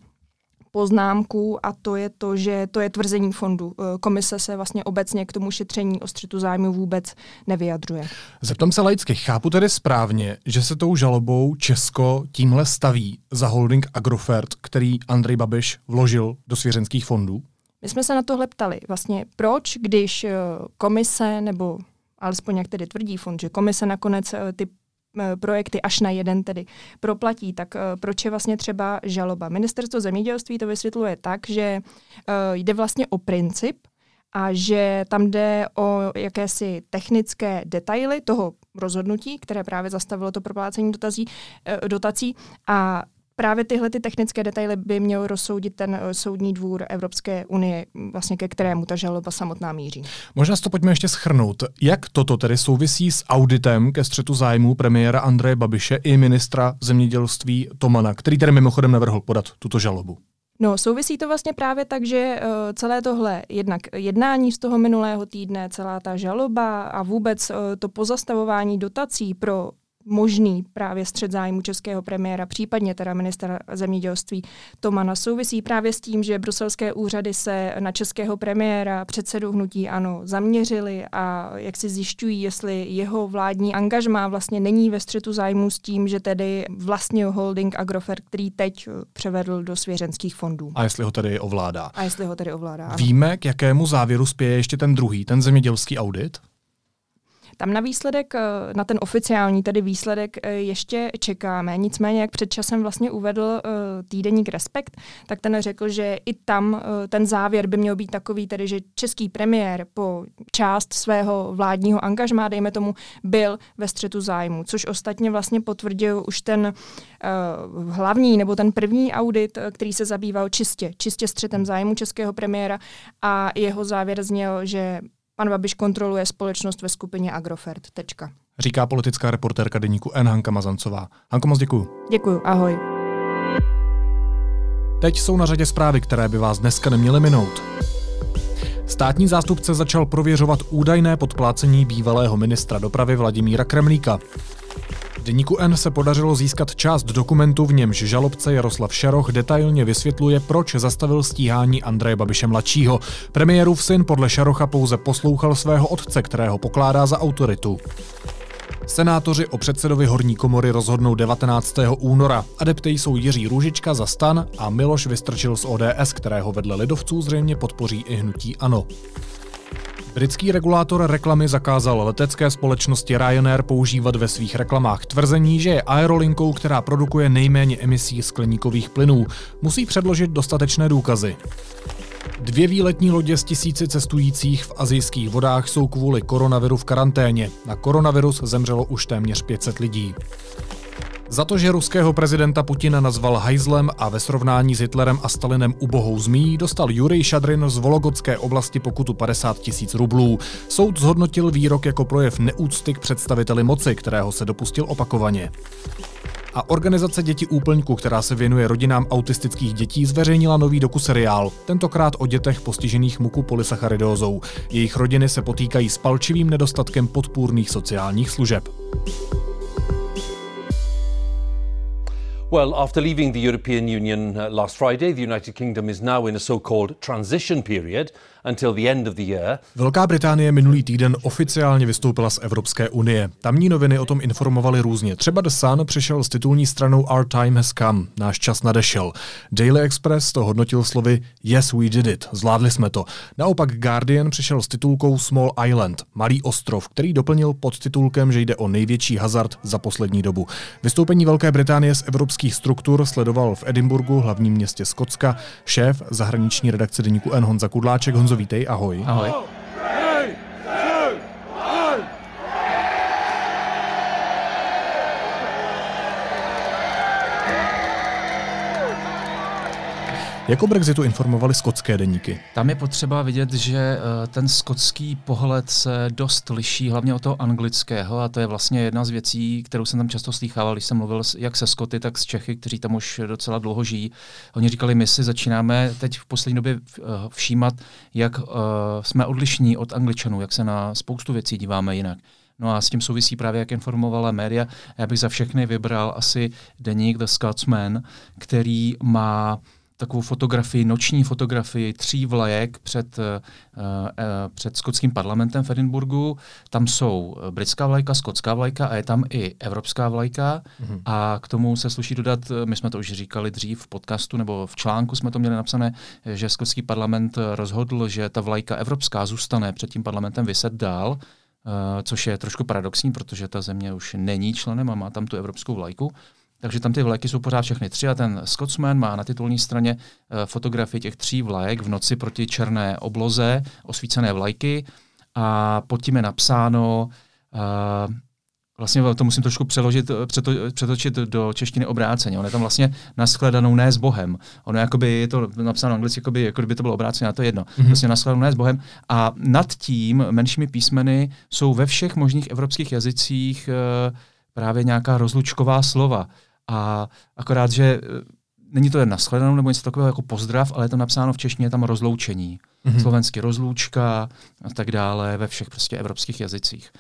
poznámku 0.73 1.67
a 1.67 1.73
to 1.83 1.97
je 1.97 2.09
to, 2.09 2.37
že 2.37 2.67
to 2.71 2.81
je 2.81 2.91
tvrzení 2.91 3.33
fondu. 3.33 3.75
Eh, 3.79 3.99
komise 4.01 4.39
se 4.39 4.57
vlastně 4.57 4.85
obecně 4.85 5.27
k 5.27 5.33
tomu 5.33 5.51
šetření 5.51 6.01
o 6.01 6.07
střetu 6.07 6.41
zájmu 6.41 6.73
vůbec 6.73 7.15
nevyjadřuje. 7.47 8.09
Zeptám 8.43 8.73
se 8.73 8.81
laicky, 8.81 9.15
chápu 9.15 9.51
tedy 9.51 9.69
správně, 9.69 10.37
že 10.47 10.63
se 10.63 10.77
tou 10.77 10.97
žalobou 10.97 11.55
Česko 11.55 12.25
tímhle 12.33 12.67
staví 12.67 13.19
za 13.31 13.47
holding 13.47 13.87
Agrofert, 13.95 14.55
který 14.55 14.99
Andrej 15.09 15.37
Babiš 15.37 15.79
vložil 15.89 16.37
do 16.47 16.57
svěřenských 16.57 17.05
fondů? 17.05 17.43
My 17.83 17.89
jsme 17.89 18.05
se 18.05 18.15
na 18.15 18.23
tohle 18.23 18.47
ptali. 18.47 18.81
Vlastně 18.89 19.25
proč, 19.37 19.79
když 19.81 20.25
eh, 20.25 20.33
komise 20.79 21.41
nebo 21.41 21.79
alespoň 22.19 22.57
jak 22.57 22.69
tedy 22.69 22.87
tvrdí 22.87 23.17
fond, 23.17 23.41
že 23.41 23.49
komise 23.49 23.87
nakonec 23.87 24.35
eh, 24.35 24.53
ty 24.53 24.67
projekty 25.41 25.83
až 25.83 26.01
na 26.01 26.11
jeden 26.11 26.45
tedy 26.45 26.67
proplatí, 27.01 27.53
tak 27.53 27.77
eh, 27.77 27.81
proč 28.01 28.25
je 28.25 28.31
vlastně 28.31 28.57
třeba 28.57 29.01
žaloba? 29.03 29.49
Ministerstvo 29.49 30.01
zemědělství 30.01 30.59
to 30.59 30.67
vysvětluje 30.67 31.17
tak, 31.17 31.41
že 31.49 31.63
eh, 31.63 32.33
jde 32.55 32.75
vlastně 32.75 33.07
o 33.07 33.19
princip 33.19 33.77
a 34.33 34.49
že 34.53 35.05
tam 35.09 35.31
jde 35.31 35.67
o 35.79 36.01
jakési 36.17 36.83
technické 36.91 37.63
detaily 37.65 38.21
toho 38.21 38.53
rozhodnutí, 38.75 39.39
které 39.39 39.65
právě 39.65 39.91
zastavilo 39.91 40.33
to 40.33 40.41
proplácení 40.41 40.93
dotazí, 40.93 41.25
dotací 41.89 42.37
a 42.67 43.03
právě 43.37 43.65
tyhle 43.65 43.91
ty 43.91 44.01
technické 44.01 44.45
detaily 44.45 44.77
by 44.77 45.01
měl 45.01 45.27
rozsoudit 45.27 45.77
ten 45.77 45.91
uh, 45.91 45.97
soudní 46.13 46.53
dvůr 46.53 46.87
Evropské 46.89 47.47
unie, 47.47 47.87
vlastně 48.13 48.37
ke 48.37 48.49
kterému 48.49 48.87
ta 48.87 48.97
žaloba 48.97 49.31
samotná 49.31 49.73
míří. 49.73 50.03
Možná 50.35 50.57
to 50.57 50.71
pojďme 50.71 50.93
ještě 50.93 51.09
schrnout. 51.09 51.63
Jak 51.83 52.09
toto 52.09 52.37
tedy 52.37 52.57
souvisí 52.57 53.11
s 53.11 53.25
auditem 53.29 53.93
ke 53.93 54.05
střetu 54.05 54.35
zájmu 54.35 54.75
premiéra 54.75 55.21
Andreje 55.21 55.57
Babiše 55.57 55.97
i 55.97 56.17
ministra 56.17 56.75
zemědělství 56.81 57.69
Tomana, 57.79 58.15
který 58.15 58.39
tedy 58.39 58.53
mimochodem 58.53 58.91
navrhl 58.91 59.21
podat 59.21 59.45
tuto 59.59 59.79
žalobu? 59.79 60.19
No, 60.61 60.79
souvisí 60.79 61.19
to 61.19 61.29
vlastně 61.29 61.53
právě 61.53 61.85
tak, 61.85 62.07
že 62.07 62.41
uh, 62.41 62.49
celé 62.75 63.03
tohle 63.03 63.43
jednak 63.49 63.81
jednání 63.97 64.53
z 64.53 64.59
toho 64.59 64.79
minulého 64.79 65.27
týdne, 65.27 65.69
celá 65.73 66.01
ta 66.01 66.17
žaloba 66.17 66.83
a 66.83 67.03
vůbec 67.03 67.51
uh, 67.51 67.57
to 67.79 67.89
pozastavování 67.89 68.79
dotací 68.79 69.35
pro 69.35 69.71
možný 70.05 70.65
právě 70.73 71.07
střed 71.07 71.33
zájmu 71.33 71.63
českého 71.63 72.03
premiéra, 72.03 72.47
případně 72.47 72.95
teda 72.95 73.15
ministra 73.15 73.59
zemědělství 73.73 74.43
Tomana, 74.81 75.15
souvisí 75.15 75.63
právě 75.63 75.93
s 75.93 76.01
tím, 76.01 76.23
že 76.23 76.39
bruselské 76.39 76.93
úřady 76.93 77.35
se 77.35 77.75
na 77.79 77.93
českého 77.93 78.37
premiéra, 78.37 79.05
předsedu 79.05 79.53
hnutí 79.53 79.89
ANO, 79.89 80.21
zaměřili 80.25 81.05
a 81.13 81.53
jak 81.57 81.77
si 81.77 81.89
zjišťují, 81.89 82.43
jestli 82.43 82.87
jeho 82.89 83.29
vládní 83.29 83.75
angažmá 83.75 84.29
vlastně 84.29 84.61
není 84.61 84.91
ve 84.91 85.01
střetu 85.01 85.33
zájmu 85.33 85.71
s 85.71 85.79
tím, 85.79 86.09
že 86.09 86.21
tedy 86.21 86.65
vlastně 86.79 87.27
holding 87.27 87.75
Agrofert, 87.79 88.25
který 88.25 88.51
teď 88.51 88.89
převedl 89.13 89.63
do 89.63 89.77
svěřenských 89.77 90.35
fondů. 90.35 90.73
A 90.75 90.83
jestli 90.83 91.05
ho 91.05 91.11
tedy 91.11 91.41
ovládá. 91.41 91.91
A 91.95 92.03
jestli 92.03 92.25
ho 92.25 92.37
tedy 92.37 92.53
ovládá. 92.53 92.87
Ano. 92.87 92.97
Víme, 92.97 93.37
k 93.37 93.45
jakému 93.45 93.87
závěru 93.87 94.27
spěje 94.27 94.57
ještě 94.57 94.77
ten 94.77 94.95
druhý, 94.95 95.25
ten 95.25 95.43
zemědělský 95.43 95.99
audit? 95.99 96.39
Tam 97.57 97.73
na 97.73 97.81
výsledek, 97.81 98.35
eh, 98.35 98.41
na 98.77 98.85
ten 98.85 98.99
oficiální 99.01 99.63
tedy 99.63 99.81
výsledek 99.81 100.37
eh, 100.43 100.53
ještě 100.53 101.11
čekáme. 101.21 101.77
Nicméně, 101.77 102.21
jak 102.21 102.31
před 102.31 102.53
časem 102.53 102.83
vlastně 102.83 103.11
uvedl 103.11 103.61
eh, 103.65 103.69
týdeník 104.09 104.49
Respekt, 104.49 104.97
tak 105.27 105.41
ten 105.41 105.57
řekl, 105.61 105.89
že 105.89 106.19
i 106.27 106.35
tam 106.35 106.83
ten 107.09 107.27
závěr 107.27 107.67
by 107.67 107.77
měl 107.77 107.97
být 107.97 108.11
takový, 108.11 108.47
tedy 108.47 108.69
že 108.69 108.79
český 108.95 109.29
premiér 109.29 109.87
po 109.95 110.25
část 110.53 110.93
svého 110.93 111.53
vládního 111.55 112.05
angažmá, 112.05 112.49
dejme 112.49 112.71
tomu, 112.71 112.95
byl 113.25 113.59
ve 113.79 113.89
střetu 113.89 114.21
zájmu, 114.21 114.65
což 114.65 114.87
ostatně 114.87 115.31
vlastně 115.31 115.61
potvrdil 115.61 116.25
už 116.29 116.43
ten 116.43 116.73
hlavní 117.89 118.37
nebo 118.37 118.57
ten 118.57 118.73
první 118.73 119.13
audit, 119.13 119.59
který 119.73 119.93
se 119.93 120.05
zabýval 120.05 120.49
čistě, 120.49 120.91
čistě 120.99 121.29
střetem 121.29 121.67
zájmu 121.67 121.95
českého 121.95 122.33
premiéra 122.33 122.79
a 123.23 123.51
jeho 123.55 123.85
závěr 123.85 124.23
zněl, 124.23 124.67
že 124.67 125.01
Pan 125.43 125.51
Babiš 125.51 125.75
kontroluje 125.75 126.27
společnost 126.27 126.83
ve 126.83 126.89
skupině 126.89 127.33
Agrofert. 127.33 127.91
Tečka. 127.95 128.31
Říká 128.59 128.87
politická 128.87 129.31
reportérka 129.31 129.79
deníku 129.79 130.11
N. 130.15 130.29
Hanka 130.29 130.51
Mazancová. 130.51 131.09
Hanko, 131.31 131.49
moc 131.49 131.59
děkuju. 131.59 131.89
Děkuju, 132.11 132.41
ahoj. 132.45 132.79
Teď 135.01 135.19
jsou 135.19 135.37
na 135.37 135.47
řadě 135.47 135.67
zprávy, 135.67 136.01
které 136.01 136.29
by 136.29 136.39
vás 136.39 136.59
dneska 136.59 136.91
neměly 136.91 137.21
minout. 137.21 137.63
Státní 138.87 139.29
zástupce 139.29 139.75
začal 139.75 140.07
prověřovat 140.07 140.59
údajné 140.71 141.17
podplácení 141.17 141.85
bývalého 141.85 142.37
ministra 142.37 142.79
dopravy 142.79 143.17
Vladimíra 143.17 143.65
Kremlíka. 143.65 144.19
Deníku 145.25 145.59
N 145.59 145.77
se 145.77 145.91
podařilo 145.91 146.35
získat 146.35 146.75
část 146.75 147.05
dokumentu, 147.05 147.67
v 147.67 147.73
němž 147.73 147.97
žalobce 147.97 148.53
Jaroslav 148.53 148.95
Šaroch 148.95 149.33
detailně 149.33 149.85
vysvětluje, 149.85 150.41
proč 150.41 150.75
zastavil 150.75 151.23
stíhání 151.23 151.83
Andreje 151.83 152.17
Babiše 152.17 152.47
mladšího. 152.47 153.01
Premiérův 153.33 153.85
syn 153.85 154.05
podle 154.05 154.31
Šarocha 154.31 154.67
pouze 154.67 154.97
poslouchal 154.97 155.55
svého 155.55 155.89
otce, 155.89 156.23
kterého 156.23 156.59
pokládá 156.59 157.07
za 157.07 157.19
autoritu. 157.19 157.79
Senátoři 158.87 159.47
o 159.47 159.59
předsedovi 159.59 160.07
horní 160.07 160.37
komory 160.37 160.71
rozhodnou 160.71 161.15
19. 161.15 161.75
února. 161.99 162.45
Adepty 162.59 162.91
jsou 162.91 163.17
Jiří 163.17 163.49
Růžička 163.49 163.95
za 163.95 164.07
stan 164.07 164.47
a 164.59 164.71
Miloš 164.71 165.07
Vystrčil 165.07 165.57
z 165.57 165.65
ODS, 165.65 166.13
kterého 166.13 166.53
vedle 166.53 166.77
lidovců 166.77 167.23
zřejmě 167.23 167.57
podpoří 167.57 168.05
i 168.09 168.17
hnutí 168.17 168.57
ANO. 168.57 168.87
Britský 170.15 170.53
regulátor 170.53 171.11
reklamy 171.11 171.49
zakázal 171.49 172.07
letecké 172.07 172.51
společnosti 172.51 173.19
Ryanair 173.19 173.63
používat 173.63 174.17
ve 174.17 174.29
svých 174.29 174.57
reklamách 174.57 175.07
tvrzení, 175.07 175.61
že 175.61 175.71
je 175.71 175.83
aerolinkou, 175.83 176.53
která 176.53 176.81
produkuje 176.81 177.29
nejméně 177.29 177.77
emisí 177.77 178.23
skleníkových 178.23 178.91
plynů. 178.91 179.27
Musí 179.63 179.87
předložit 179.87 180.31
dostatečné 180.31 180.89
důkazy. 180.89 181.37
Dvě 182.41 182.67
výletní 182.67 183.11
lodě 183.11 183.37
z 183.37 183.45
tisíci 183.45 183.89
cestujících 183.89 184.65
v 184.65 184.73
azijských 184.77 185.29
vodách 185.29 185.69
jsou 185.69 185.87
kvůli 185.87 186.23
koronaviru 186.23 186.77
v 186.77 186.85
karanténě. 186.85 187.51
Na 187.67 187.77
koronavirus 187.77 188.41
zemřelo 188.43 188.85
už 188.85 189.07
téměř 189.07 189.43
500 189.43 189.79
lidí. 189.79 190.15
Za 191.33 191.45
to, 191.45 191.59
že 191.59 191.73
ruského 191.73 192.13
prezidenta 192.13 192.63
Putina 192.63 193.01
nazval 193.01 193.37
hajzlem 193.37 193.91
a 193.99 194.09
ve 194.09 194.21
srovnání 194.21 194.75
s 194.75 194.79
Hitlerem 194.79 195.19
a 195.23 195.29
Stalinem 195.29 195.75
ubohou 195.79 196.19
zmí, 196.19 196.59
dostal 196.59 196.91
Jurij 196.91 197.23
Šadrin 197.23 197.65
z 197.69 197.79
Vologotské 197.79 198.39
oblasti 198.39 198.81
pokutu 198.81 199.15
50 199.15 199.59
tisíc 199.59 199.95
rublů. 199.95 200.39
Soud 200.69 201.01
zhodnotil 201.01 201.51
výrok 201.51 201.87
jako 201.87 202.05
projev 202.05 202.39
neúcty 202.39 202.95
k 202.95 202.99
představiteli 202.99 203.63
moci, 203.63 203.95
kterého 203.95 204.33
se 204.33 204.45
dopustil 204.45 204.85
opakovaně. 204.89 205.51
A 206.55 206.71
organizace 206.71 207.23
Děti 207.23 207.47
úplňku, 207.47 207.95
která 207.95 208.23
se 208.23 208.35
věnuje 208.35 208.69
rodinám 208.69 209.07
autistických 209.11 209.75
dětí, 209.75 210.07
zveřejnila 210.07 210.57
nový 210.57 210.81
dokuseriál, 210.81 211.53
tentokrát 211.65 212.13
o 212.19 212.27
dětech 212.27 212.61
postižených 212.61 213.21
muku 213.21 213.43
polysacharidózou. 213.43 214.41
Jejich 214.71 214.97
rodiny 214.97 215.29
se 215.29 215.43
potýkají 215.43 215.89
s 215.89 215.99
palčivým 215.99 216.51
nedostatkem 216.51 217.07
podpůrných 217.07 217.71
sociálních 217.71 218.31
služeb. 218.31 218.69
Well, 222.53 222.75
after 222.77 223.01
leaving 223.01 223.33
the 223.33 223.41
European 223.41 223.89
Union 223.89 224.37
uh, 224.37 224.51
last 224.51 224.77
Friday, 224.77 225.13
the 225.13 225.23
United 225.23 225.55
Kingdom 225.55 225.89
is 225.89 226.03
now 226.03 226.27
in 226.27 226.37
a 226.37 226.39
so 226.39 226.61
called 226.61 227.01
transition 227.01 227.63
period 227.63 228.13
until 228.49 228.75
the 228.75 228.91
end 228.91 229.09
of 229.09 229.15
the 229.15 229.23
year. 229.23 229.59
Velká 229.77 230.07
Británie 230.07 230.53
minulý 230.53 230.83
týden 230.83 231.17
oficiálně 231.23 231.87
vystoupila 231.87 232.31
z 232.31 232.39
Evropské 232.43 232.89
unie. 232.89 233.31
Tamní 233.41 233.69
noviny 233.69 233.99
o 233.99 234.07
tom 234.07 234.21
informovaly 234.23 234.81
různě. 234.81 235.17
Třeba 235.17 235.41
The 235.41 235.51
Sun 235.51 235.87
přišel 235.87 236.25
s 236.25 236.29
titulní 236.29 236.67
stranou 236.67 237.03
Our 237.03 237.25
time 237.25 237.57
has 237.57 237.73
come, 237.79 238.03
náš 238.19 238.39
čas 238.39 238.63
nadešel. 238.63 239.13
Daily 239.53 239.81
Express 239.81 240.33
to 240.33 240.45
hodnotil 240.45 240.85
slovy 240.85 241.21
Yes, 241.45 241.73
we 241.73 241.89
did 241.89 242.07
it, 242.07 242.29
zvládli 242.33 242.71
jsme 242.71 242.91
to. 242.91 243.05
Naopak 243.39 243.77
Guardian 243.79 244.31
přišel 244.31 244.63
s 244.63 244.69
titulkou 244.69 245.19
Small 245.19 245.53
Island, 245.67 246.03
malý 246.15 246.43
ostrov, 246.43 246.89
který 246.89 247.13
doplnil 247.13 247.53
pod 247.53 247.79
titulkem, 247.79 248.33
že 248.33 248.41
jde 248.41 248.57
o 248.57 248.69
největší 248.69 249.17
hazard 249.17 249.59
za 249.63 249.79
poslední 249.79 250.23
dobu. 250.23 250.47
Vystoupení 250.83 251.25
Velké 251.25 251.53
Británie 251.53 251.95
z 251.95 252.05
evropských 252.07 252.55
struktur 252.55 253.07
sledoval 253.07 253.55
v 253.55 253.65
Edinburgu, 253.67 254.21
hlavním 254.21 254.53
městě 254.53 254.85
Skotska, 254.85 255.37
šéf 255.65 256.03
zahraniční 256.11 256.71
redakce 256.71 257.03
deníku 257.03 257.33
N. 257.33 257.45
Honza 257.45 257.69
Kudláček. 257.69 258.15
Honzo, 258.15 258.32
vítej, 258.37 258.67
ahoj. 258.69 259.03
Ahoj. 259.07 259.62
Jak 270.49 270.63
o 270.63 270.67
Brexitu 270.67 271.03
informovali 271.03 271.55
skotské 271.55 271.99
deníky? 271.99 272.41
Tam 272.55 272.69
je 272.69 272.75
potřeba 272.75 273.23
vidět, 273.23 273.53
že 273.53 273.79
eh, 273.79 274.27
ten 274.27 274.49
skotský 274.49 275.17
pohled 275.17 275.71
se 275.71 276.09
dost 276.13 276.51
liší, 276.51 276.91
hlavně 276.91 277.15
od 277.15 277.23
toho 277.23 277.43
anglického, 277.43 278.19
a 278.19 278.29
to 278.29 278.41
je 278.41 278.47
vlastně 278.47 278.81
jedna 278.81 279.05
z 279.05 279.11
věcí, 279.11 279.63
kterou 279.63 279.85
jsem 279.85 279.99
tam 279.99 280.09
často 280.09 280.33
slýchával, 280.33 280.75
když 280.75 280.85
jsem 280.85 280.97
mluvil 280.97 281.23
jak 281.39 281.57
se 281.57 281.67
Skoty, 281.67 282.01
tak 282.01 282.19
s 282.19 282.25
Čechy, 282.25 282.57
kteří 282.57 282.79
tam 282.79 282.95
už 282.95 283.21
docela 283.27 283.59
dlouho 283.59 283.85
žijí. 283.85 284.13
Oni 284.55 284.69
říkali, 284.69 284.95
my 284.95 285.07
si 285.07 285.23
začínáme 285.23 285.95
teď 286.01 286.19
v 286.19 286.27
poslední 286.27 286.57
době 286.57 286.79
eh, 286.79 287.03
všímat, 287.29 287.75
jak 288.15 288.39
uh, 288.39 288.45
jsme 289.01 289.27
odlišní 289.27 289.77
od 289.77 289.93
Angličanů, 289.93 290.41
jak 290.41 290.53
se 290.53 290.65
na 290.65 290.95
spoustu 290.95 291.33
věcí 291.33 291.59
díváme 291.59 291.97
jinak. 291.97 292.19
No 292.59 292.75
a 292.75 292.81
s 292.81 292.91
tím 292.91 293.01
souvisí 293.01 293.37
právě, 293.37 293.59
jak 293.59 293.73
informovala 293.73 294.33
média. 294.33 294.67
Já 294.99 295.07
bych 295.07 295.19
za 295.19 295.29
všechny 295.29 295.67
vybral 295.67 296.15
asi 296.17 296.51
deník 296.81 297.19
The 297.19 297.25
Scotsman, 297.25 298.03
který 298.39 298.95
má 299.03 299.59
takovou 299.97 300.21
fotografii, 300.21 300.85
noční 300.85 301.25
fotografii 301.25 301.93
tří 301.93 302.27
vlajek 302.27 302.79
před, 302.79 303.19
uh, 303.19 303.25
uh, 303.25 303.85
před 304.55 304.77
skotským 304.77 305.11
parlamentem 305.11 305.65
v 305.65 305.71
Edinburgu. 305.71 306.37
Tam 306.71 306.87
jsou 306.87 307.37
britská 307.51 307.87
vlajka, 307.87 308.15
skotská 308.15 308.55
vlajka 308.55 308.87
a 308.87 308.95
je 308.95 309.03
tam 309.03 309.25
i 309.31 309.55
evropská 309.61 310.09
vlajka. 310.09 310.63
Mm-hmm. 310.83 311.01
A 311.05 311.39
k 311.43 311.49
tomu 311.49 311.77
se 311.77 311.91
sluší 311.91 312.15
dodat, 312.15 312.41
my 312.65 312.77
jsme 312.77 312.91
to 312.91 312.99
už 312.99 313.13
říkali 313.13 313.51
dřív 313.51 313.83
v 313.83 313.89
podcastu 313.89 314.37
nebo 314.37 314.67
v 314.67 314.77
článku 314.77 315.17
jsme 315.17 315.31
to 315.31 315.39
měli 315.39 315.57
napsané, 315.57 315.95
že 316.27 316.49
skotský 316.49 316.83
parlament 316.83 317.39
rozhodl, 317.55 318.09
že 318.09 318.29
ta 318.29 318.41
vlajka 318.41 318.77
evropská 318.77 319.27
zůstane 319.27 319.73
před 319.73 319.91
tím 319.91 320.03
parlamentem 320.03 320.47
vyset 320.47 320.73
dál, 320.73 321.11
uh, 321.11 321.19
což 322.03 322.27
je 322.27 322.39
trošku 322.39 322.65
paradoxní, 322.65 323.13
protože 323.13 323.49
ta 323.49 323.63
země 323.63 323.93
už 323.93 324.17
není 324.19 324.53
členem 324.55 324.91
a 324.91 324.95
má 324.95 325.11
tam 325.11 325.27
tu 325.27 325.37
evropskou 325.37 325.75
vlajku. 325.75 326.13
Takže 326.63 326.81
tam 326.81 326.93
ty 326.93 327.03
vlajky 327.03 327.29
jsou 327.29 327.39
pořád 327.39 327.63
všechny 327.63 327.89
tři 327.89 328.09
a 328.09 328.15
ten 328.15 328.41
Scotsman 328.45 328.99
má 328.99 329.17
na 329.17 329.25
titulní 329.25 329.59
straně 329.59 329.97
uh, 329.97 330.39
fotografii 330.45 331.01
těch 331.01 331.17
tří 331.17 331.43
vlajek 331.43 331.83
v 331.83 331.89
noci 331.89 332.17
proti 332.17 332.47
černé 332.47 332.99
obloze, 332.99 333.63
osvícené 333.85 334.33
vlajky 334.33 334.85
a 335.35 335.81
pod 335.81 336.03
tím 336.03 336.17
je 336.17 336.23
napsáno, 336.23 337.09
uh, 337.55 338.15
vlastně 338.79 339.03
to 339.15 339.25
musím 339.25 339.43
trošku 339.43 339.65
přeložit, 339.65 340.11
eh, 340.11 340.27
přeto, 340.27 340.53
přetočit 340.75 341.15
do 341.15 341.53
češtiny 341.53 341.87
obráceně. 341.87 342.39
On 342.39 342.45
je 342.45 342.51
tam 342.51 342.61
vlastně 342.61 342.95
naskledanou 343.17 343.75
ne 343.75 343.93
s 343.93 343.97
Bohem. 343.97 344.39
Ono 344.65 344.79
jakoby, 344.79 345.13
je 345.13 345.29
to 345.29 345.49
napsáno 345.57 345.95
anglicky, 345.95 346.21
jakoby, 346.21 346.43
jako 346.43 346.61
kdyby 346.61 346.75
to 346.75 346.83
bylo 346.83 346.95
obráceně, 346.95 347.29
a 347.29 347.33
to 347.33 347.43
je 347.43 347.49
jedno. 347.49 347.63
Mm-hmm. 347.63 347.87
Vlastně 347.87 348.09
naskledanou 348.09 348.43
ne 348.43 348.53
s 348.53 348.55
Bohem. 348.55 348.83
A 349.09 349.33
nad 349.37 349.75
tím 349.75 350.25
menšími 350.31 350.67
písmeny 350.67 351.31
jsou 351.51 351.75
ve 351.75 351.87
všech 351.87 352.17
možných 352.17 352.51
evropských 352.51 352.93
jazycích 352.93 353.71
uh, 354.09 354.17
právě 354.55 354.85
nějaká 354.85 355.19
rozlučková 355.19 355.83
slova. 355.83 356.29
A 356.69 357.09
akorát, 357.37 357.71
že 357.71 357.85
e, 357.85 358.01
není 358.73 358.91
to 358.91 358.99
jen 358.99 359.09
nashledanou 359.09 359.55
nebo 359.55 359.71
něco 359.71 359.83
takového 359.83 360.09
jako 360.09 360.23
pozdrav, 360.23 360.73
ale 360.75 360.85
je 360.85 360.89
tam 360.89 360.99
napsáno 360.99 361.33
v 361.33 361.39
češtině 361.39 361.71
tam 361.71 361.83
rozloučení. 361.83 362.61
Mm-hmm. 362.87 363.03
Slovensky 363.03 363.41
rozloučka 363.41 364.29
a 364.65 364.71
tak 364.75 364.91
dále 364.91 365.37
ve 365.37 365.47
všech 365.47 365.71
prostě 365.71 365.99
evropských 365.99 366.41
jazycích. 366.41 366.91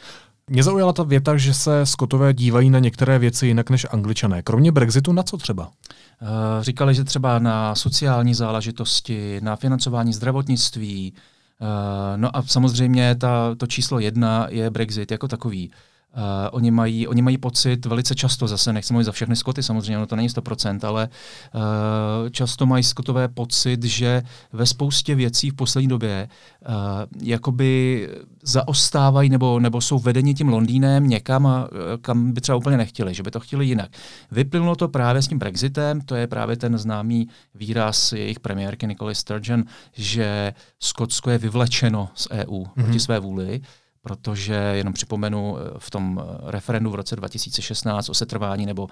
Mě 0.50 0.62
zaujala 0.62 0.92
ta 0.92 1.02
věta, 1.02 1.36
že 1.36 1.54
se 1.54 1.86
Skotové 1.86 2.34
dívají 2.34 2.70
na 2.70 2.78
některé 2.78 3.18
věci 3.18 3.46
jinak 3.46 3.70
než 3.70 3.86
Angličané. 3.90 4.42
Kromě 4.42 4.72
Brexitu 4.72 5.12
na 5.12 5.22
co 5.22 5.36
třeba? 5.36 5.66
Uh, 5.66 6.28
říkali, 6.60 6.94
že 6.94 7.04
třeba 7.04 7.38
na 7.38 7.74
sociální 7.74 8.34
záležitosti, 8.34 9.40
na 9.42 9.56
financování 9.56 10.12
zdravotnictví, 10.12 11.12
uh, 11.12 11.68
no 12.16 12.36
a 12.36 12.42
samozřejmě 12.42 13.14
ta, 13.14 13.54
to 13.54 13.66
číslo 13.66 13.98
jedna 13.98 14.46
je 14.50 14.70
Brexit 14.70 15.10
jako 15.10 15.28
takový. 15.28 15.70
Uh, 16.16 16.22
oni, 16.50 16.70
mají, 16.70 17.08
oni 17.08 17.22
mají 17.22 17.38
pocit 17.38 17.86
velice 17.86 18.14
často, 18.14 18.48
zase 18.48 18.72
nechci 18.72 18.92
mluvit 18.92 19.04
za 19.04 19.12
všechny 19.12 19.36
Skoty, 19.36 19.62
samozřejmě, 19.62 19.98
no 19.98 20.06
to 20.06 20.16
není 20.16 20.28
100%, 20.28 20.88
ale 20.88 21.08
uh, 21.54 22.28
často 22.30 22.66
mají 22.66 22.84
Skotové 22.84 23.28
pocit, 23.28 23.84
že 23.84 24.22
ve 24.52 24.66
spoustě 24.66 25.14
věcí 25.14 25.50
v 25.50 25.54
poslední 25.54 25.88
době 25.88 26.28
uh, 26.68 26.74
jakoby 27.22 28.08
zaostávají 28.42 29.30
nebo, 29.30 29.60
nebo 29.60 29.80
jsou 29.80 29.98
vedeni 29.98 30.34
tím 30.34 30.48
Londýnem 30.48 31.08
někam, 31.08 31.46
a, 31.46 31.68
kam 32.00 32.32
by 32.32 32.40
třeba 32.40 32.56
úplně 32.56 32.76
nechtěli, 32.76 33.14
že 33.14 33.22
by 33.22 33.30
to 33.30 33.40
chtěli 33.40 33.66
jinak. 33.66 33.90
Vyplynulo 34.30 34.76
to 34.76 34.88
právě 34.88 35.22
s 35.22 35.28
tím 35.28 35.38
Brexitem, 35.38 36.00
to 36.00 36.14
je 36.14 36.26
právě 36.26 36.56
ten 36.56 36.78
známý 36.78 37.28
výraz 37.54 38.12
jejich 38.12 38.40
premiérky 38.40 38.86
Nicole 38.86 39.14
Sturgeon, 39.14 39.64
že 39.92 40.54
Skotsko 40.80 41.30
je 41.30 41.38
vyvlečeno 41.38 42.08
z 42.14 42.28
EU 42.30 42.46
mm-hmm. 42.46 42.84
proti 42.84 43.00
své 43.00 43.18
vůli 43.18 43.60
protože 44.02 44.54
jenom 44.54 44.92
připomenu 44.92 45.58
eh, 45.58 45.78
v 45.78 45.90
tom 45.90 46.22
eh, 46.22 46.50
referendu 46.50 46.90
v 46.90 46.94
roce 46.94 47.16
2016 47.16 48.08
o 48.08 48.14
setrvání 48.14 48.66
nebo 48.66 48.88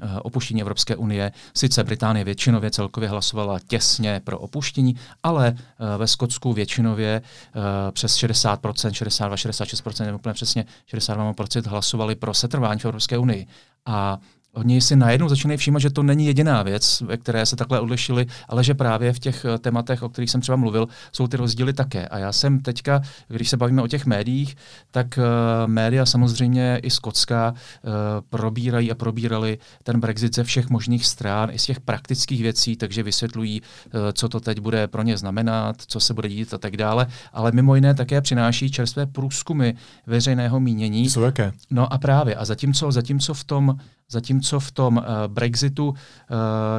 eh, 0.00 0.20
opuštění 0.20 0.60
Evropské 0.60 0.96
unie, 0.96 1.32
sice 1.54 1.84
Británie 1.84 2.24
většinově 2.24 2.70
celkově 2.70 3.08
hlasovala 3.08 3.58
těsně 3.66 4.20
pro 4.24 4.38
opuštění, 4.38 4.96
ale 5.22 5.56
ve 5.98 6.06
Skotsku 6.06 6.52
většinově 6.52 7.22
přes 7.90 8.16
60%, 8.16 8.92
62, 8.92 9.36
66%, 9.36 10.04
nebo 10.04 10.18
úplně 10.18 10.32
přesně 10.32 10.64
62% 10.94 11.68
hlasovali 11.68 12.14
pro 12.14 12.34
setrvání 12.34 12.80
v 12.80 12.84
Evropské 12.84 13.18
unii. 13.18 13.46
A 13.86 14.18
Oni 14.54 14.80
si 14.80 14.96
najednou 14.96 15.28
začínají 15.28 15.58
všímat, 15.58 15.82
že 15.82 15.90
to 15.90 16.02
není 16.02 16.26
jediná 16.26 16.62
věc, 16.62 17.00
ve 17.00 17.16
které 17.16 17.46
se 17.46 17.56
takhle 17.56 17.80
odlišili, 17.80 18.26
ale 18.48 18.64
že 18.64 18.74
právě 18.74 19.12
v 19.12 19.18
těch 19.18 19.44
eh, 19.44 19.58
tématech, 19.58 20.02
o 20.02 20.08
kterých 20.08 20.30
jsem 20.30 20.40
třeba 20.40 20.56
mluvil, 20.56 20.88
jsou 21.12 21.26
ty 21.26 21.36
rozdíly 21.36 21.72
také. 21.72 22.08
A 22.08 22.18
já 22.18 22.32
jsem 22.32 22.60
teďka, 22.60 23.02
když 23.28 23.50
se 23.50 23.56
bavíme 23.56 23.82
o 23.82 23.88
těch 23.88 24.06
médiích, 24.06 24.56
tak 24.90 25.18
uh, 25.18 25.24
média 25.66 26.06
samozřejmě 26.06 26.80
i 26.82 26.90
skotská 26.90 27.52
uh, 27.52 27.90
probírají 28.30 28.90
a 28.90 28.94
probírali 28.94 29.58
ten 29.82 30.00
Brexit 30.00 30.34
ze 30.34 30.44
všech 30.44 30.70
možných 30.70 31.06
stran, 31.06 31.50
i 31.52 31.58
z 31.58 31.64
těch 31.64 31.80
praktických 31.80 32.42
věcí, 32.42 32.76
takže 32.76 33.02
vysvětlují, 33.02 33.60
uh, 33.60 34.00
co 34.12 34.28
to 34.28 34.40
teď 34.40 34.60
bude 34.60 34.88
pro 34.88 35.02
ně 35.02 35.16
znamenat, 35.16 35.76
co 35.86 36.00
se 36.00 36.14
bude 36.14 36.28
dít 36.28 36.54
a 36.54 36.58
tak 36.58 36.76
dále. 36.76 37.06
Ale 37.32 37.52
mimo 37.52 37.74
jiné 37.74 37.94
také 37.94 38.20
přináší 38.20 38.70
čerstvé 38.70 39.06
průzkumy 39.06 39.72
veřejného 40.06 40.60
mínění. 40.60 41.10
Co 41.10 41.24
jaké? 41.24 41.52
No 41.70 41.92
a 41.92 41.98
právě. 41.98 42.34
A 42.34 42.44
zatímco, 42.44 42.92
zatímco 42.92 43.34
v 43.34 43.44
tom 43.44 43.76
Zatímco 44.10 44.60
v 44.60 44.72
tom 44.72 44.96
uh, 44.96 45.04
Brexitu 45.26 45.88
uh, 45.88 45.96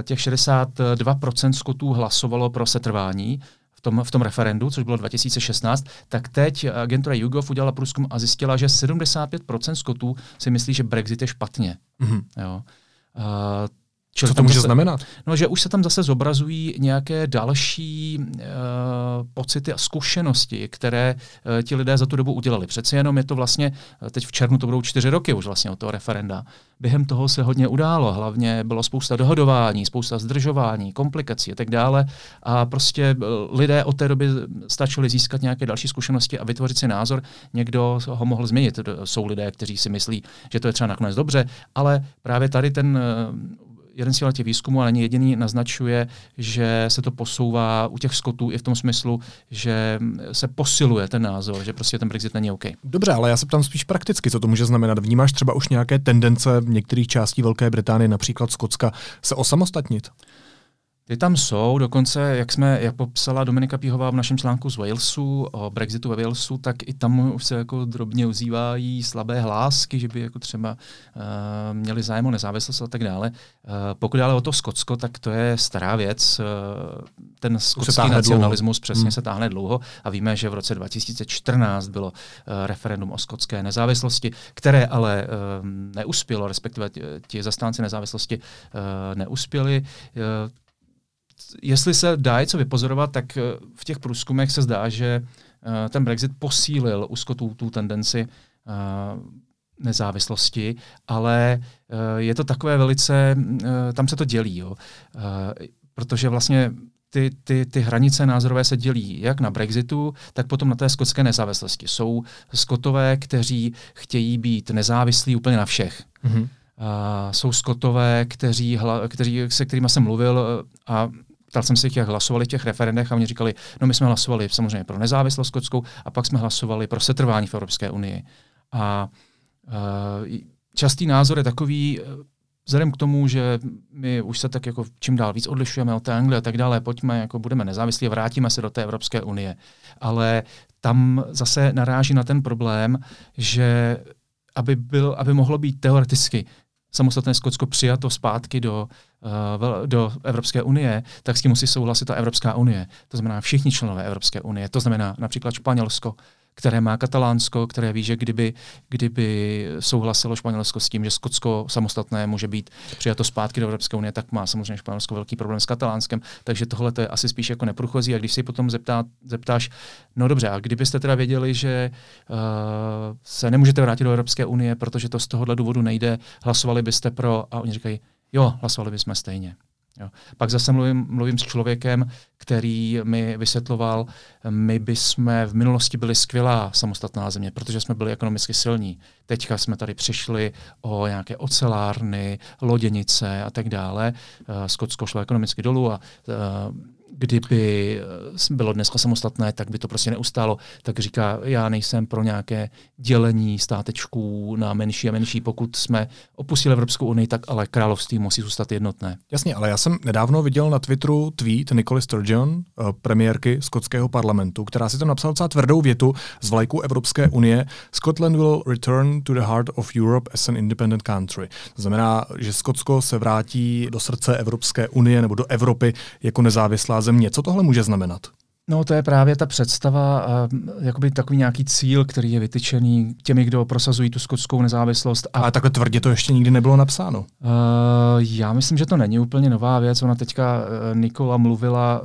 těch 0.04 0.20
62% 0.20 1.52
Skotů 1.52 1.94
hlasovalo 1.94 2.50
pro 2.50 2.66
setrvání, 2.66 3.40
v 3.72 3.82
tom, 3.82 4.04
v 4.04 4.12
tom 4.12 4.22
referendu, 4.22 4.70
což 4.70 4.84
bylo 4.84 4.98
2016, 4.98 5.86
tak 6.10 6.30
teď 6.30 6.66
agentura 6.66 7.16
YouGov 7.16 7.50
udělala 7.50 7.72
průzkum 7.72 8.08
a 8.10 8.20
zjistila, 8.20 8.58
že 8.58 8.66
75% 8.66 9.74
Skotů 9.74 10.16
si 10.40 10.52
myslí, 10.52 10.74
že 10.74 10.84
Brexit 10.84 11.22
je 11.22 11.28
špatně. 11.28 11.78
Mm-hmm. 12.02 12.24
Jo. 12.38 12.62
Uh, 13.18 13.68
Čili 14.18 14.30
Co 14.30 14.36
to 14.36 14.44
může 14.44 14.56
zase, 14.56 14.66
znamenat? 14.66 15.00
No, 15.28 15.36
že 15.36 15.48
už 15.48 15.62
se 15.62 15.70
tam 15.70 15.84
zase 15.84 16.04
zobrazují 16.04 16.76
nějaké 16.80 17.28
další 17.28 18.20
uh, 18.20 18.44
pocity 19.34 19.74
a 19.74 19.78
zkušenosti, 19.78 20.68
které 20.68 21.16
uh, 21.16 21.62
ti 21.62 21.76
lidé 21.76 21.98
za 21.98 22.06
tu 22.06 22.16
dobu 22.16 22.34
udělali. 22.34 22.68
Přeci 22.68 22.96
jenom 22.96 23.18
je 23.18 23.24
to 23.24 23.36
vlastně, 23.36 23.72
teď 24.12 24.26
v 24.26 24.32
červnu 24.32 24.58
to 24.58 24.68
budou 24.68 24.82
čtyři 24.82 25.10
roky 25.10 25.34
už 25.34 25.46
vlastně 25.46 25.72
od 25.72 25.80
toho 25.80 25.92
referenda. 25.92 26.44
Během 26.80 27.06
toho 27.06 27.30
se 27.30 27.44
hodně 27.44 27.68
událo, 27.68 28.14
hlavně 28.14 28.64
bylo 28.64 28.84
spousta 28.84 29.16
dohodování, 29.16 29.86
spousta 29.86 30.18
zdržování, 30.18 30.94
komplikací 30.94 31.52
a 31.52 31.56
tak 31.56 31.70
dále. 31.70 32.06
A 32.44 32.66
prostě 32.66 33.16
lidé 33.52 33.84
od 33.84 33.98
té 33.98 34.08
doby 34.08 34.30
stačili 34.68 35.10
získat 35.10 35.42
nějaké 35.42 35.66
další 35.66 35.88
zkušenosti 35.88 36.40
a 36.40 36.44
vytvořit 36.44 36.78
si 36.78 36.88
názor. 36.88 37.24
Někdo 37.54 38.00
ho 38.08 38.26
mohl 38.26 38.48
změnit. 38.48 38.80
Jsou 39.04 39.26
lidé, 39.26 39.52
kteří 39.52 39.78
si 39.78 39.90
myslí, 39.90 40.24
že 40.52 40.60
to 40.60 40.68
je 40.68 40.74
třeba 40.74 40.88
nakonec 40.88 41.16
dobře, 41.16 41.50
ale 41.76 42.06
právě 42.22 42.50
tady 42.50 42.72
ten 42.72 43.00
jeden 43.96 44.14
z 44.14 44.24
těch 44.34 44.46
výzkumů, 44.46 44.82
ale 44.82 44.92
není 44.92 45.02
jediný, 45.02 45.36
naznačuje, 45.36 46.08
že 46.38 46.86
se 46.88 47.02
to 47.02 47.12
posouvá 47.12 47.88
u 47.88 47.98
těch 47.98 48.16
skotů 48.16 48.52
i 48.52 48.58
v 48.58 48.62
tom 48.62 48.76
smyslu, 48.76 49.20
že 49.52 50.00
se 50.32 50.48
posiluje 50.48 51.08
ten 51.08 51.22
názor, 51.22 51.64
že 51.64 51.74
prostě 51.74 52.00
ten 52.00 52.08
Brexit 52.08 52.34
není 52.34 52.52
OK. 52.52 52.64
Dobře, 52.84 53.12
ale 53.12 53.30
já 53.30 53.38
se 53.38 53.46
ptám 53.46 53.64
spíš 53.64 53.84
prakticky, 53.84 54.32
co 54.32 54.40
to 54.40 54.48
může 54.48 54.66
znamenat. 54.66 55.00
Vnímáš 55.00 55.32
třeba 55.32 55.54
už 55.54 55.70
nějaké 55.70 56.00
tendence 56.00 56.62
v 56.62 56.70
některých 56.70 57.08
částí 57.08 57.42
Velké 57.42 57.70
Británie, 57.70 58.08
například 58.08 58.52
Skotska, 58.52 58.92
se 59.22 59.36
osamostatnit? 59.36 60.10
Ty 61.08 61.18
tam 61.18 61.38
jsou, 61.38 61.78
dokonce, 61.78 62.36
jak 62.38 62.52
jsme, 62.52 62.82
jak 62.82 62.96
popsala 62.96 63.44
Dominika 63.44 63.78
Píhová 63.78 64.10
v 64.10 64.16
našem 64.16 64.38
článku 64.38 64.70
z 64.70 64.78
Walesu, 64.78 65.48
o 65.52 65.70
Brexitu 65.70 66.10
ve 66.10 66.24
Walesu, 66.24 66.58
tak 66.58 66.76
i 66.86 66.94
tam 66.94 67.34
už 67.34 67.44
se 67.46 67.56
jako 67.56 67.86
drobně 67.86 68.28
ozývají 68.28 69.04
slabé 69.04 69.42
hlásky, 69.42 70.00
že 70.00 70.08
by 70.08 70.20
jako 70.20 70.40
třeba 70.40 70.78
uh, 71.16 71.22
měli 71.74 72.04
zájem 72.04 72.26
o 72.26 72.32
nezávislost 72.32 72.82
a 72.82 72.88
tak 72.88 73.04
dále. 73.04 73.30
Uh, 73.30 73.74
pokud 73.94 74.20
ale 74.20 74.34
o 74.34 74.42
to 74.42 74.54
Skotsko, 74.54 74.96
tak 74.96 75.20
to 75.20 75.30
je 75.30 75.58
stará 75.58 75.96
věc. 75.96 76.40
Uh, 76.40 76.46
ten 77.40 77.60
skotský 77.60 78.10
nacionalismus 78.10 78.78
dlouho. 78.78 78.82
přesně 78.82 79.04
hmm. 79.04 79.12
se 79.12 79.22
táhne 79.22 79.50
dlouho 79.50 79.80
a 80.04 80.10
víme, 80.10 80.36
že 80.36 80.50
v 80.50 80.54
roce 80.54 80.76
2014 80.76 81.88
bylo 81.88 82.08
uh, 82.08 82.14
referendum 82.66 83.12
o 83.12 83.18
skotské 83.18 83.64
nezávislosti, 83.64 84.32
které 84.54 84.86
ale 84.86 85.28
uh, 85.28 85.66
neuspělo, 85.96 86.48
respektive 86.48 86.90
ti 87.28 87.44
zastánci 87.44 87.82
nezávislosti 87.82 88.38
uh, 88.38 88.42
neuspěli. 89.16 89.86
Uh, 90.16 90.52
jestli 91.62 91.94
se 91.94 92.18
dá 92.18 92.40
něco 92.40 92.58
vypozorovat, 92.58 93.12
tak 93.12 93.38
eh, 93.38 93.42
v 93.76 93.86
těch 93.86 94.00
průzkumech 94.00 94.52
se 94.52 94.62
zdá, 94.62 94.90
že 94.90 95.24
eh, 95.86 95.90
ten 95.90 96.06
Brexit 96.06 96.32
posílil 96.40 97.08
u 97.10 97.16
Skotů 97.16 97.54
tu 97.54 97.70
tendenci 97.70 98.28
eh, 98.28 98.72
nezávislosti, 99.80 100.76
ale 101.08 101.60
je 102.18 102.36
to 102.36 102.44
takové 102.44 102.78
velice, 102.78 103.36
tam 103.94 104.08
se 104.08 104.16
to 104.16 104.26
dělí, 104.26 104.58
jo. 104.58 104.76
protože 105.96 106.30
vlastně 106.30 106.72
ty, 107.10 107.30
ty, 107.44 107.66
ty 107.66 107.82
hranice 107.82 108.26
názorové 108.26 108.64
se 108.64 108.78
dělí 108.78 109.22
jak 109.22 109.40
na 109.40 109.52
Brexitu, 109.52 110.14
tak 110.34 110.48
potom 110.48 110.70
na 110.70 110.76
té 110.76 110.90
skotské 110.90 111.24
nezávislosti. 111.24 111.88
Jsou 111.88 112.24
skotové, 112.54 113.18
kteří 113.18 113.74
chtějí 113.96 114.38
být 114.38 114.70
nezávislí 114.70 115.36
úplně 115.36 115.58
na 115.58 115.66
všech. 115.66 116.04
Mm-hmm. 116.26 116.42
Uh, 116.42 117.32
jsou 117.32 117.52
skotové, 117.52 118.26
kteří, 118.26 118.78
hla, 118.78 119.08
kteří, 119.08 119.42
se 119.48 119.66
kterými 119.66 119.90
jsem 119.90 120.04
mluvil 120.04 120.66
a 120.88 121.10
ptal 121.48 121.64
jsem 121.64 121.76
se 121.76 121.88
jich, 121.88 121.98
jak 121.98 122.08
hlasovali 122.08 122.46
v 122.46 122.48
těch 122.48 122.66
referendech 122.66 123.12
a 123.12 123.16
oni 123.16 123.26
říkali, 123.26 123.54
no 123.82 123.88
my 123.88 123.94
jsme 123.94 124.08
hlasovali 124.08 124.50
samozřejmě 124.50 124.84
pro 124.84 125.00
nezávislost 125.00 125.48
skotskou 125.48 125.84
a 126.06 126.12
pak 126.12 126.26
jsme 126.26 126.40
hlasovali 126.40 126.88
pro 126.88 127.00
setrvání 127.00 127.48
v 127.48 127.54
Evropské 127.54 127.90
unii. 127.90 128.24
A 128.72 129.10
uh, 129.68 130.28
častý 130.76 131.08
názor 131.08 131.38
je 131.38 131.44
takový, 131.44 132.00
vzhledem 132.66 132.92
k 132.92 132.98
tomu, 132.98 133.28
že 133.28 133.60
my 133.94 134.22
už 134.22 134.40
se 134.40 134.50
tak 134.50 134.66
jako 134.66 134.86
čím 135.00 135.16
dál 135.16 135.34
víc 135.34 135.48
odlišujeme 135.48 135.94
od 135.94 136.04
té 136.04 136.14
Anglie 136.14 136.38
a 136.38 136.42
tak 136.42 136.58
dále, 136.58 136.82
pojďme, 136.82 137.20
jako 137.20 137.40
budeme 137.40 137.66
nezávislí 137.66 138.08
a 138.08 138.10
vrátíme 138.10 138.50
se 138.50 138.62
do 138.62 138.70
té 138.70 138.84
Evropské 138.84 139.22
unie. 139.22 139.56
Ale 140.02 140.44
tam 140.82 141.24
zase 141.30 141.74
naráží 141.74 142.14
na 142.14 142.24
ten 142.24 142.42
problém, 142.42 142.98
že 143.38 143.98
aby, 144.56 144.76
byl, 144.76 145.16
aby 145.18 145.34
mohlo 145.34 145.58
být 145.58 145.80
teoreticky 145.80 146.46
samostatné 146.96 147.34
Skotsko 147.34 147.66
přijato 147.66 148.10
zpátky 148.10 148.62
do, 148.62 148.90
uh, 149.22 149.88
do 149.88 150.12
Evropské 150.24 150.64
unie, 150.64 151.04
tak 151.24 151.38
s 151.38 151.42
tím 151.42 151.50
musí 151.50 151.68
souhlasit 151.68 152.06
ta 152.06 152.14
Evropská 152.14 152.54
unie. 152.56 152.88
To 153.08 153.18
znamená 153.18 153.42
všichni 153.42 153.72
členové 153.72 154.06
Evropské 154.06 154.42
unie. 154.42 154.70
To 154.70 154.80
znamená 154.80 155.16
například 155.20 155.54
Španělsko, 155.54 156.16
které 156.56 156.82
má 156.82 156.98
Katalánsko, 156.98 157.68
které 157.68 157.94
ví, 157.94 158.04
že 158.04 158.16
kdyby, 158.16 158.54
kdyby 158.90 159.68
souhlasilo 159.80 160.36
Španělsko 160.36 160.80
s 160.80 160.90
tím, 160.90 161.04
že 161.04 161.12
Skotsko 161.12 161.66
samostatné 161.70 162.28
může 162.28 162.48
být 162.48 162.70
přijato 162.98 163.24
zpátky 163.24 163.62
do 163.62 163.68
Evropské 163.68 163.98
unie, 163.98 164.12
tak 164.12 164.32
má 164.32 164.48
samozřejmě 164.48 164.78
Španělsko 164.78 165.16
velký 165.16 165.36
problém 165.36 165.60
s 165.60 165.66
Katalánskem. 165.66 166.22
Takže 166.44 166.66
tohle 166.66 166.92
je 167.00 167.08
asi 167.08 167.30
spíš 167.30 167.50
jako 167.50 167.66
neprůchozí. 167.66 168.16
A 168.16 168.18
když 168.18 168.34
si 168.34 168.44
potom 168.44 168.70
zeptá, 168.70 169.04
zeptáš, 169.26 169.70
no 170.16 170.28
dobře, 170.28 170.50
a 170.50 170.60
kdybyste 170.60 171.00
teda 171.00 171.16
věděli, 171.16 171.54
že 171.54 171.92
uh, 172.30 172.38
se 173.24 173.52
nemůžete 173.52 173.82
vrátit 173.82 174.04
do 174.04 174.10
Evropské 174.10 174.46
unie, 174.46 174.76
protože 174.76 175.10
to 175.10 175.20
z 175.20 175.28
tohohle 175.28 175.56
důvodu 175.56 175.82
nejde, 175.82 176.18
hlasovali 176.44 176.82
byste 176.82 177.12
pro, 177.12 177.46
a 177.52 177.60
oni 177.60 177.72
říkají, 177.72 178.00
jo, 178.34 178.54
hlasovali 178.62 178.92
bychom 178.92 179.16
stejně. 179.16 179.56
Jo. 180.00 180.10
Pak 180.38 180.50
zase 180.50 180.72
mluvím, 180.72 181.06
mluvím 181.10 181.38
s 181.38 181.44
člověkem, 181.44 182.06
který 182.38 183.00
mi 183.04 183.38
vysvětloval, 183.38 184.06
my 184.50 184.80
bychom 184.80 185.32
v 185.46 185.54
minulosti 185.54 185.98
byli 185.98 186.16
skvělá 186.16 186.72
samostatná 186.74 187.30
země, 187.30 187.52
protože 187.52 187.82
jsme 187.82 187.96
byli 187.96 188.12
ekonomicky 188.12 188.54
silní. 188.54 189.00
Teďka 189.26 189.58
jsme 189.58 189.78
tady 189.78 189.94
přišli 189.94 190.54
o 190.82 191.08
nějaké 191.08 191.38
ocelárny, 191.38 192.40
loděnice 192.62 193.44
a 193.44 193.52
tak 193.52 193.70
dále. 193.70 194.14
Uh, 194.50 194.56
Skotsko 194.66 195.06
šlo 195.06 195.22
ekonomicky 195.22 195.62
dolů 195.62 195.92
a 195.92 196.00
uh, 196.28 196.95
kdyby 197.18 198.02
eh, 198.52 198.56
bylo 198.56 198.74
dneska 198.74 198.98
samostatné, 198.98 199.54
tak 199.54 199.72
by 199.72 199.80
to 199.80 199.88
prostě 199.88 200.12
neustálo. 200.12 200.58
Tak 200.84 201.00
říká, 201.00 201.40
já 201.44 201.70
nejsem 201.70 202.08
pro 202.08 202.24
nějaké 202.24 202.70
dělení 202.98 203.60
státečků 203.60 204.56
na 204.56 204.74
menší 204.74 205.10
a 205.10 205.12
menší. 205.12 205.42
Pokud 205.42 205.76
jsme 205.76 206.08
opustili 206.36 206.74
Evropskou 206.74 207.06
unii, 207.06 207.28
tak 207.28 207.42
ale 207.48 207.68
království 207.68 208.20
musí 208.20 208.42
zůstat 208.42 208.72
jednotné. 208.72 209.18
Jasně, 209.32 209.56
ale 209.56 209.70
já 209.70 209.78
jsem 209.78 209.98
nedávno 210.06 210.44
viděl 210.44 210.70
na 210.70 210.80
Twitteru 210.80 211.32
tweet 211.36 211.72
Nicole 211.72 212.02
Sturgeon, 212.02 212.64
eh, 212.80 212.84
premiérky 213.02 213.58
skotského 213.62 214.10
parlamentu, 214.10 214.64
která 214.64 214.90
si 214.90 214.98
tam 214.98 215.08
napsala 215.08 215.32
docela 215.32 215.48
tvrdou 215.48 215.82
větu 215.82 216.14
z 216.42 216.50
vlajku 216.50 216.82
Evropské 216.82 217.28
unie. 217.28 217.66
Scotland 217.92 218.36
will 218.36 218.64
return 218.68 219.22
to 219.22 219.34
the 219.34 219.42
heart 219.42 219.70
of 219.76 219.92
Europe 219.98 220.30
as 220.34 220.50
an 220.50 220.58
independent 220.58 221.02
country. 221.02 221.50
To 221.76 221.82
znamená, 221.82 222.26
že 222.40 222.54
Skotsko 222.54 223.02
se 223.02 223.18
vrátí 223.18 223.88
do 223.92 224.00
srdce 224.00 224.38
Evropské 224.38 224.88
unie 224.88 225.22
nebo 225.22 225.36
do 225.36 225.46
Evropy 225.46 225.94
jako 226.24 226.42
nezávislá 226.42 226.95
země. 227.02 227.32
Co 227.32 227.42
tohle 227.42 227.64
může 227.64 227.84
znamenat? 227.84 228.22
No 228.70 228.84
to 228.84 228.94
je 228.94 229.04
právě 229.04 229.36
ta 229.36 229.46
představa, 229.46 230.26
uh, 230.28 230.60
jakoby 230.82 231.12
takový 231.12 231.38
nějaký 231.38 231.66
cíl, 231.66 232.06
který 232.06 232.32
je 232.32 232.40
vytyčený 232.40 233.16
těmi, 233.24 233.46
kdo 233.46 233.66
prosazují 233.66 234.10
tu 234.10 234.20
skotskou 234.20 234.62
nezávislost. 234.62 235.28
A... 235.34 235.40
Ale 235.40 235.52
takhle 235.52 235.72
tvrdě 235.72 236.02
to 236.02 236.10
ještě 236.10 236.34
nikdy 236.34 236.52
nebylo 236.52 236.76
napsáno. 236.76 237.20
Uh, 237.20 237.26
já 238.20 238.54
myslím, 238.54 238.78
že 238.78 238.86
to 238.86 238.98
není 238.98 239.20
úplně 239.20 239.50
nová 239.50 239.80
věc. 239.80 240.04
Ona 240.04 240.16
teďka, 240.16 240.58
uh, 240.58 240.98
Nikola 240.98 241.38
mluvila 241.38 242.02